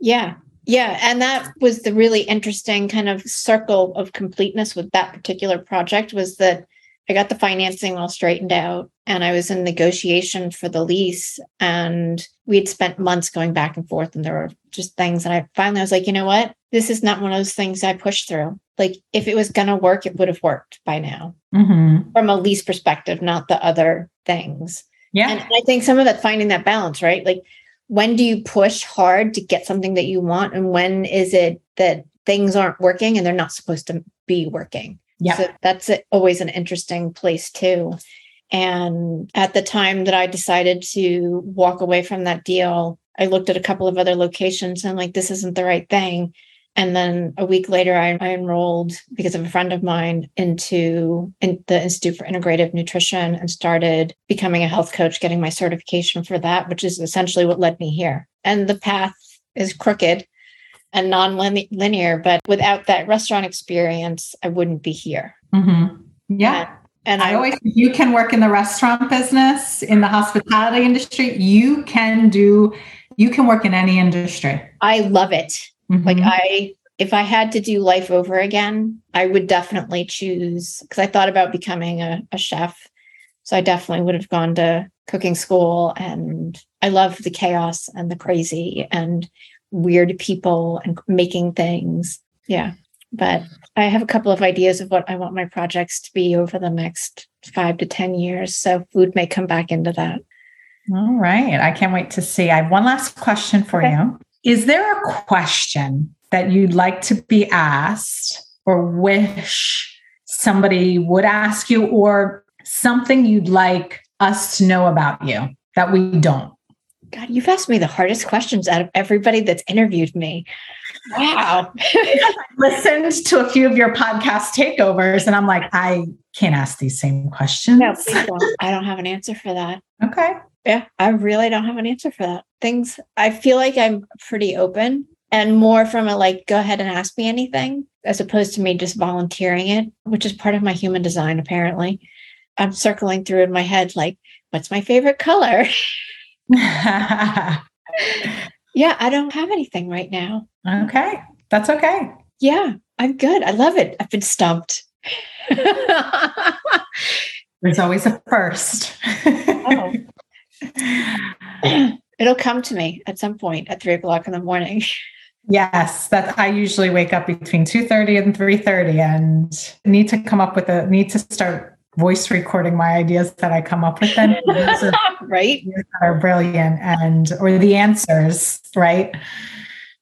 Yeah. 0.00 0.34
Yeah. 0.64 0.98
And 1.02 1.20
that 1.22 1.52
was 1.60 1.82
the 1.82 1.94
really 1.94 2.22
interesting 2.22 2.88
kind 2.88 3.08
of 3.08 3.22
circle 3.22 3.94
of 3.94 4.12
completeness 4.12 4.74
with 4.74 4.90
that 4.92 5.12
particular 5.12 5.58
project 5.58 6.12
was 6.12 6.36
that 6.36 6.66
I 7.08 7.14
got 7.14 7.28
the 7.28 7.38
financing 7.38 7.96
all 7.96 8.08
straightened 8.08 8.52
out 8.52 8.90
and 9.06 9.22
I 9.22 9.32
was 9.32 9.50
in 9.50 9.62
negotiation 9.62 10.50
for 10.50 10.68
the 10.68 10.84
lease. 10.84 11.38
And 11.60 12.26
we 12.46 12.56
had 12.56 12.68
spent 12.68 12.98
months 12.98 13.30
going 13.30 13.52
back 13.52 13.76
and 13.76 13.88
forth. 13.88 14.16
And 14.16 14.24
there 14.24 14.34
were 14.34 14.50
just 14.72 14.96
things. 14.96 15.24
And 15.24 15.32
I 15.32 15.46
finally 15.54 15.80
was 15.80 15.92
like, 15.92 16.06
you 16.06 16.12
know 16.12 16.24
what? 16.24 16.54
This 16.72 16.90
is 16.90 17.02
not 17.02 17.20
one 17.20 17.32
of 17.32 17.38
those 17.38 17.54
things 17.54 17.84
I 17.84 17.94
pushed 17.94 18.28
through. 18.28 18.58
Like 18.76 18.96
if 19.12 19.28
it 19.28 19.36
was 19.36 19.50
going 19.50 19.68
to 19.68 19.76
work, 19.76 20.04
it 20.04 20.16
would 20.16 20.28
have 20.28 20.42
worked 20.42 20.80
by 20.84 20.98
now 20.98 21.34
mm-hmm. 21.54 22.10
from 22.10 22.28
a 22.28 22.36
lease 22.36 22.62
perspective, 22.62 23.22
not 23.22 23.48
the 23.48 23.64
other 23.64 24.10
things. 24.26 24.84
Yeah. 25.12 25.30
And 25.30 25.40
I 25.40 25.62
think 25.64 25.82
some 25.82 25.98
of 25.98 26.04
that 26.06 26.20
finding 26.20 26.48
that 26.48 26.64
balance, 26.64 27.02
right? 27.02 27.24
Like 27.24 27.42
when 27.88 28.16
do 28.16 28.24
you 28.24 28.42
push 28.42 28.82
hard 28.82 29.34
to 29.34 29.40
get 29.40 29.66
something 29.66 29.94
that 29.94 30.06
you 30.06 30.20
want? 30.20 30.54
And 30.54 30.70
when 30.70 31.04
is 31.04 31.32
it 31.32 31.60
that 31.76 32.04
things 32.24 32.56
aren't 32.56 32.80
working 32.80 33.16
and 33.16 33.24
they're 33.24 33.32
not 33.32 33.52
supposed 33.52 33.86
to 33.86 34.04
be 34.26 34.46
working? 34.46 34.98
Yeah. 35.18 35.36
So 35.36 35.48
that's 35.62 35.90
always 36.10 36.40
an 36.40 36.48
interesting 36.48 37.12
place 37.12 37.50
too. 37.50 37.94
And 38.52 39.30
at 39.34 39.54
the 39.54 39.62
time 39.62 40.04
that 40.04 40.14
I 40.14 40.26
decided 40.26 40.82
to 40.92 41.42
walk 41.44 41.80
away 41.80 42.02
from 42.02 42.24
that 42.24 42.44
deal, 42.44 42.98
I 43.18 43.26
looked 43.26 43.50
at 43.50 43.56
a 43.56 43.62
couple 43.62 43.88
of 43.88 43.98
other 43.98 44.14
locations 44.14 44.84
and 44.84 44.96
like, 44.96 45.14
this 45.14 45.30
isn't 45.30 45.54
the 45.54 45.64
right 45.64 45.88
thing. 45.88 46.34
And 46.76 46.94
then 46.94 47.32
a 47.38 47.46
week 47.46 47.70
later, 47.70 47.96
I, 47.96 48.18
I, 48.20 48.34
enrolled 48.34 48.92
because 49.14 49.34
of 49.34 49.42
a 49.42 49.48
friend 49.48 49.72
of 49.72 49.82
mine 49.82 50.28
into 50.36 51.32
in 51.40 51.64
the 51.68 51.82
Institute 51.82 52.18
for 52.18 52.26
Integrative 52.26 52.74
Nutrition 52.74 53.34
and 53.34 53.50
started 53.50 54.14
becoming 54.28 54.62
a 54.62 54.68
health 54.68 54.92
coach, 54.92 55.18
getting 55.18 55.40
my 55.40 55.48
certification 55.48 56.22
for 56.22 56.38
that, 56.38 56.68
which 56.68 56.84
is 56.84 57.00
essentially 57.00 57.46
what 57.46 57.58
led 57.58 57.80
me 57.80 57.90
here. 57.90 58.28
And 58.44 58.68
the 58.68 58.74
path 58.74 59.14
is 59.54 59.72
crooked 59.72 60.26
and 60.96 61.10
non-linear, 61.10 62.18
but 62.18 62.40
without 62.48 62.86
that 62.86 63.06
restaurant 63.06 63.46
experience, 63.46 64.34
I 64.42 64.48
wouldn't 64.48 64.82
be 64.82 64.92
here. 64.92 65.36
Mm-hmm. 65.54 66.02
Yeah. 66.28 66.74
And, 67.04 67.20
and 67.20 67.22
I, 67.22 67.30
I 67.30 67.34
always, 67.34 67.54
you 67.62 67.92
can 67.92 68.12
work 68.12 68.32
in 68.32 68.40
the 68.40 68.48
restaurant 68.48 69.08
business, 69.08 69.82
in 69.82 70.00
the 70.00 70.08
hospitality 70.08 70.84
industry. 70.84 71.36
You 71.36 71.84
can 71.84 72.30
do, 72.30 72.74
you 73.16 73.30
can 73.30 73.46
work 73.46 73.64
in 73.64 73.74
any 73.74 73.98
industry. 73.98 74.60
I 74.80 75.00
love 75.00 75.32
it. 75.32 75.52
Mm-hmm. 75.92 76.04
Like 76.04 76.18
I 76.20 76.74
if 76.98 77.12
I 77.12 77.22
had 77.22 77.52
to 77.52 77.60
do 77.60 77.80
life 77.80 78.10
over 78.10 78.38
again, 78.38 79.02
I 79.12 79.26
would 79.26 79.46
definitely 79.46 80.06
choose 80.06 80.78
because 80.80 80.98
I 80.98 81.06
thought 81.06 81.28
about 81.28 81.52
becoming 81.52 82.00
a, 82.00 82.22
a 82.32 82.38
chef. 82.38 82.88
So 83.42 83.56
I 83.56 83.60
definitely 83.60 84.04
would 84.04 84.14
have 84.14 84.28
gone 84.28 84.54
to 84.56 84.90
cooking 85.06 85.34
school 85.34 85.92
and 85.96 86.58
I 86.82 86.88
love 86.88 87.18
the 87.18 87.30
chaos 87.30 87.88
and 87.94 88.10
the 88.10 88.16
crazy 88.16 88.88
and 88.90 89.28
weird 89.70 90.16
people 90.18 90.80
and 90.84 90.98
making 91.08 91.52
things. 91.52 92.20
Yeah. 92.48 92.72
But 93.12 93.42
I 93.76 93.84
have 93.84 94.02
a 94.02 94.06
couple 94.06 94.32
of 94.32 94.42
ideas 94.42 94.80
of 94.80 94.90
what 94.90 95.08
I 95.08 95.16
want 95.16 95.34
my 95.34 95.44
projects 95.44 96.00
to 96.02 96.10
be 96.12 96.34
over 96.34 96.58
the 96.58 96.70
next 96.70 97.28
five 97.54 97.78
to 97.78 97.86
10 97.86 98.14
years. 98.14 98.56
So 98.56 98.84
food 98.92 99.14
may 99.14 99.26
come 99.26 99.46
back 99.46 99.70
into 99.70 99.92
that. 99.92 100.20
All 100.92 101.14
right. 101.14 101.60
I 101.60 101.72
can't 101.72 101.92
wait 101.92 102.10
to 102.12 102.22
see. 102.22 102.50
I 102.50 102.56
have 102.62 102.70
one 102.70 102.84
last 102.84 103.16
question 103.16 103.64
for 103.64 103.82
okay. 103.82 103.92
you. 103.92 104.18
Is 104.44 104.66
there 104.66 104.92
a 104.92 105.22
question 105.24 106.14
that 106.30 106.50
you'd 106.50 106.74
like 106.74 107.00
to 107.02 107.16
be 107.22 107.50
asked 107.50 108.42
or 108.64 108.84
wish 108.86 110.00
somebody 110.24 110.98
would 110.98 111.24
ask 111.24 111.70
you, 111.70 111.86
or 111.86 112.44
something 112.64 113.24
you'd 113.24 113.48
like 113.48 114.02
us 114.20 114.58
to 114.58 114.64
know 114.64 114.86
about 114.86 115.24
you 115.24 115.48
that 115.74 115.92
we 115.92 116.10
don't? 116.18 116.52
God, 117.16 117.30
you've 117.30 117.48
asked 117.48 117.70
me 117.70 117.78
the 117.78 117.86
hardest 117.86 118.26
questions 118.26 118.68
out 118.68 118.82
of 118.82 118.90
everybody 118.94 119.40
that's 119.40 119.62
interviewed 119.68 120.14
me. 120.14 120.44
Wow. 121.16 121.72
I 121.80 122.34
listened 122.58 123.10
to 123.24 123.38
a 123.38 123.48
few 123.48 123.66
of 123.66 123.74
your 123.74 123.94
podcast 123.94 124.52
takeovers 124.52 125.26
and 125.26 125.34
I'm 125.34 125.46
like, 125.46 125.62
I 125.72 126.04
can't 126.34 126.54
ask 126.54 126.78
these 126.78 127.00
same 127.00 127.30
questions. 127.30 127.78
No, 127.78 127.94
don't. 128.26 128.42
I 128.60 128.70
don't 128.70 128.84
have 128.84 128.98
an 128.98 129.06
answer 129.06 129.34
for 129.34 129.54
that. 129.54 129.82
Okay. 130.04 130.34
Yeah, 130.66 130.84
I 130.98 131.08
really 131.08 131.48
don't 131.48 131.64
have 131.64 131.78
an 131.78 131.86
answer 131.86 132.10
for 132.10 132.24
that. 132.24 132.44
Things 132.60 133.00
I 133.16 133.30
feel 133.30 133.56
like 133.56 133.78
I'm 133.78 134.06
pretty 134.28 134.54
open 134.54 135.06
and 135.32 135.56
more 135.56 135.86
from 135.86 136.08
a 136.08 136.16
like, 136.18 136.44
go 136.46 136.58
ahead 136.58 136.82
and 136.82 136.90
ask 136.90 137.16
me 137.16 137.28
anything, 137.28 137.86
as 138.04 138.20
opposed 138.20 138.52
to 138.54 138.60
me 138.60 138.76
just 138.76 138.96
volunteering 138.96 139.68
it, 139.68 139.90
which 140.02 140.26
is 140.26 140.34
part 140.34 140.54
of 140.54 140.62
my 140.62 140.74
human 140.74 141.00
design, 141.00 141.38
apparently. 141.38 141.98
I'm 142.58 142.72
circling 142.72 143.24
through 143.24 143.44
in 143.44 143.52
my 143.52 143.62
head, 143.62 143.96
like, 143.96 144.18
what's 144.50 144.70
my 144.70 144.82
favorite 144.82 145.18
color? 145.18 145.64
yeah, 146.54 147.60
I 148.74 149.10
don't 149.10 149.32
have 149.32 149.50
anything 149.50 149.88
right 149.88 150.10
now. 150.10 150.48
Okay. 150.66 151.20
That's 151.50 151.70
okay. 151.70 152.12
Yeah, 152.40 152.74
I'm 152.98 153.16
good. 153.16 153.42
I 153.42 153.50
love 153.52 153.76
it. 153.76 153.96
I've 154.00 154.10
been 154.10 154.22
stumped. 154.22 154.84
There's 157.62 157.78
always 157.78 158.06
a 158.06 158.22
first. 158.28 158.94
oh. 159.26 159.92
It'll 162.18 162.34
come 162.34 162.62
to 162.62 162.74
me 162.74 163.02
at 163.06 163.18
some 163.18 163.36
point 163.38 163.68
at 163.68 163.82
three 163.82 163.94
o'clock 163.94 164.26
in 164.26 164.32
the 164.32 164.40
morning. 164.40 164.82
Yes, 165.48 166.08
that 166.08 166.36
I 166.38 166.48
usually 166.48 166.90
wake 166.90 167.12
up 167.12 167.26
between 167.26 167.64
2:30 167.64 168.22
and 168.22 168.36
3:30 168.36 168.98
and 168.98 169.76
need 169.84 170.08
to 170.08 170.18
come 170.22 170.40
up 170.40 170.56
with 170.56 170.68
a 170.68 170.86
need 170.86 171.10
to 171.10 171.20
start 171.20 171.75
voice 171.96 172.30
recording 172.30 172.76
my 172.76 172.94
ideas 172.94 173.32
that 173.34 173.52
I 173.52 173.62
come 173.62 173.84
up 173.84 174.00
with 174.00 174.14
then 174.14 174.36
right 175.22 175.64
are 176.02 176.18
brilliant 176.18 176.80
and 176.80 177.32
or 177.40 177.58
the 177.58 177.76
answers, 177.76 178.60
right? 178.74 179.14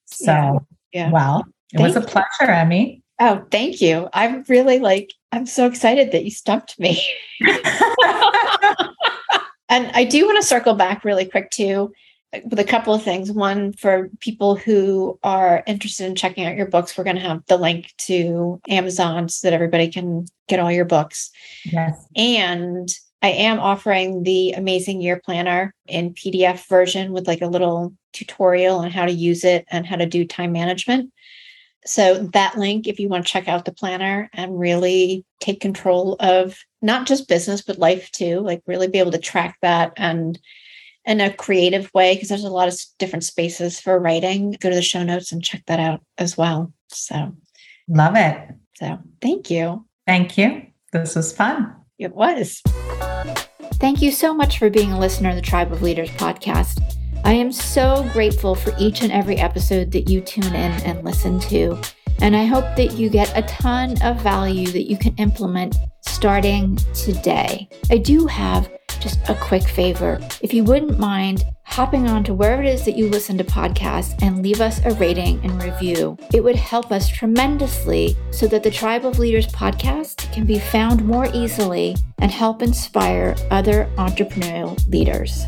So 0.07 0.33
yeah. 0.33 0.59
yeah. 0.93 1.11
well, 1.11 1.45
it 1.73 1.79
thank 1.79 1.95
was 1.95 1.97
a 1.97 2.01
pleasure, 2.07 2.51
Emmy. 2.51 3.03
Oh, 3.21 3.45
thank 3.51 3.81
you. 3.81 4.09
I'm 4.13 4.45
really 4.49 4.79
like 4.79 5.13
I'm 5.33 5.47
so 5.47 5.67
excited 5.67 6.13
that 6.13 6.25
you 6.25 6.31
stumped 6.31 6.79
me. 6.79 7.03
And 9.75 9.91
I 9.93 10.05
do 10.05 10.25
want 10.25 10.41
to 10.41 10.47
circle 10.47 10.75
back 10.75 11.05
really 11.05 11.25
quick 11.25 11.51
too 11.51 11.93
with 12.45 12.59
a 12.59 12.65
couple 12.65 12.95
of 12.95 13.03
things. 13.03 13.31
One, 13.31 13.73
for 13.73 14.11
people 14.21 14.57
who 14.57 15.19
are 15.23 15.63
interested 15.67 16.07
in 16.07 16.15
checking 16.15 16.45
out 16.45 16.57
your 16.57 16.69
books, 16.69 16.97
we're 16.97 17.05
going 17.05 17.17
to 17.17 17.23
have 17.23 17.43
the 17.47 17.57
link 17.57 17.93
to 17.99 18.61
Amazon 18.69 19.29
so 19.29 19.47
that 19.47 19.55
everybody 19.55 19.89
can 19.89 20.27
get 20.49 20.61
all 20.61 20.73
your 20.73 20.85
books. 20.85 21.31
Yes. 21.65 22.07
And 22.17 22.89
I 23.23 23.29
am 23.29 23.59
offering 23.59 24.23
the 24.23 24.53
Amazing 24.53 25.01
Year 25.01 25.21
Planner 25.25 25.75
in 25.87 26.13
PDF 26.13 26.69
version 26.69 27.13
with 27.13 27.27
like 27.27 27.41
a 27.41 27.47
little 27.47 27.95
tutorial 28.13 28.79
on 28.79 28.91
how 28.91 29.07
to 29.07 29.13
use 29.13 29.45
it 29.45 29.65
and 29.71 29.87
how 29.87 29.97
to 29.97 30.07
do 30.07 30.27
time 30.27 30.53
management. 30.53 31.11
So, 31.87 32.29
that 32.33 32.57
link, 32.57 32.87
if 32.87 32.99
you 32.99 33.09
want 33.09 33.27
to 33.27 33.33
check 33.33 33.47
out 33.47 33.67
the 33.67 33.73
planner 33.73 34.31
and 34.33 34.59
really 34.59 35.25
take 35.41 35.61
control 35.61 36.17
of 36.19 36.59
not 36.81 37.07
just 37.07 37.29
business, 37.29 37.61
but 37.61 37.79
life 37.79 38.11
too, 38.11 38.41
like 38.41 38.63
really 38.67 38.89
be 38.89 38.99
able 38.99 39.11
to 39.11 39.19
track 39.19 39.59
that 39.61 39.93
and 39.97 40.39
in 41.07 41.21
a 41.21 41.33
creative 41.33 41.91
way 41.95 42.15
because 42.15 42.29
there's 42.29 42.45
a 42.45 42.51
lot 42.51 42.69
of 42.69 42.79
different 42.99 43.25
spaces 43.25 43.81
for 43.81 43.99
writing. 43.99 44.57
Go 44.61 44.71
to 44.71 44.75
the 44.75 44.83
show 44.83 45.03
notes 45.03 45.33
and 45.33 45.45
check 45.45 45.63
that 45.67 45.81
out 45.81 46.01
as 46.19 46.37
well. 46.37 46.73
So, 46.89 47.35
love 47.89 48.17
it. 48.17 48.39
So, 48.77 48.99
thank 49.21 49.51
you. 49.51 49.87
Thank 50.07 50.39
you. 50.39 50.63
This 50.93 51.17
was 51.17 51.33
fun. 51.33 51.75
It 51.99 52.15
was. 52.15 52.63
Thank 53.75 54.01
you 54.01 54.13
so 54.13 54.33
much 54.33 54.59
for 54.59 54.71
being 54.71 54.93
a 54.93 54.99
listener 54.99 55.31
of 55.31 55.37
the 55.37 55.43
Tribe 55.43 55.73
of 55.73 55.83
Leaders 55.83 56.11
podcast. 56.11 56.81
I 57.25 57.33
am 57.33 57.53
so 57.53 58.09
grateful 58.13 58.55
for 58.55 58.75
each 58.79 59.03
and 59.03 59.11
every 59.11 59.37
episode 59.37 59.91
that 59.93 60.09
you 60.11 60.21
tune 60.21 60.45
in 60.45 60.73
and 60.83 61.05
listen 61.05 61.41
to. 61.41 61.81
And 62.21 62.37
I 62.37 62.45
hope 62.45 62.77
that 62.77 62.93
you 62.93 63.09
get 63.09 63.37
a 63.37 63.43
ton 63.43 64.01
of 64.03 64.21
value 64.21 64.69
that 64.69 64.89
you 64.89 64.97
can 64.97 65.15
implement 65.17 65.77
starting 66.03 66.77
today. 66.95 67.69
I 67.91 67.99
do 67.99 68.27
have 68.27 68.71
just 69.05 69.29
a 69.29 69.35
quick 69.35 69.69
favor. 69.69 70.19
If 70.41 70.55
you 70.55 70.65
wouldn't 70.65 70.99
mind 70.99 71.45
hopping 71.65 72.09
on 72.09 72.25
to 72.25 72.33
wherever 72.33 72.63
it 72.63 72.69
is 72.69 72.87
that 72.87 72.97
you 72.97 73.11
listen 73.11 73.37
to 73.37 73.45
podcasts 73.45 74.21
and 74.23 74.43
leave 74.43 74.63
us 74.63 74.81
a 74.87 74.95
rating 74.95 75.45
and 75.45 75.63
review, 75.63 76.17
it 76.33 76.43
would 76.43 76.57
help 76.57 76.91
us 76.91 77.09
tremendously 77.09 78.17
so 78.31 78.47
that 78.47 78.63
the 78.63 78.71
Tribe 78.71 79.05
of 79.05 79.19
Leaders 79.19 79.47
podcast 79.49 80.33
can 80.33 80.47
be 80.47 80.59
found 80.59 81.05
more 81.05 81.29
easily 81.35 81.95
and 82.19 82.31
help 82.31 82.63
inspire 82.63 83.37
other 83.51 83.91
entrepreneurial 83.97 84.75
leaders. 84.91 85.45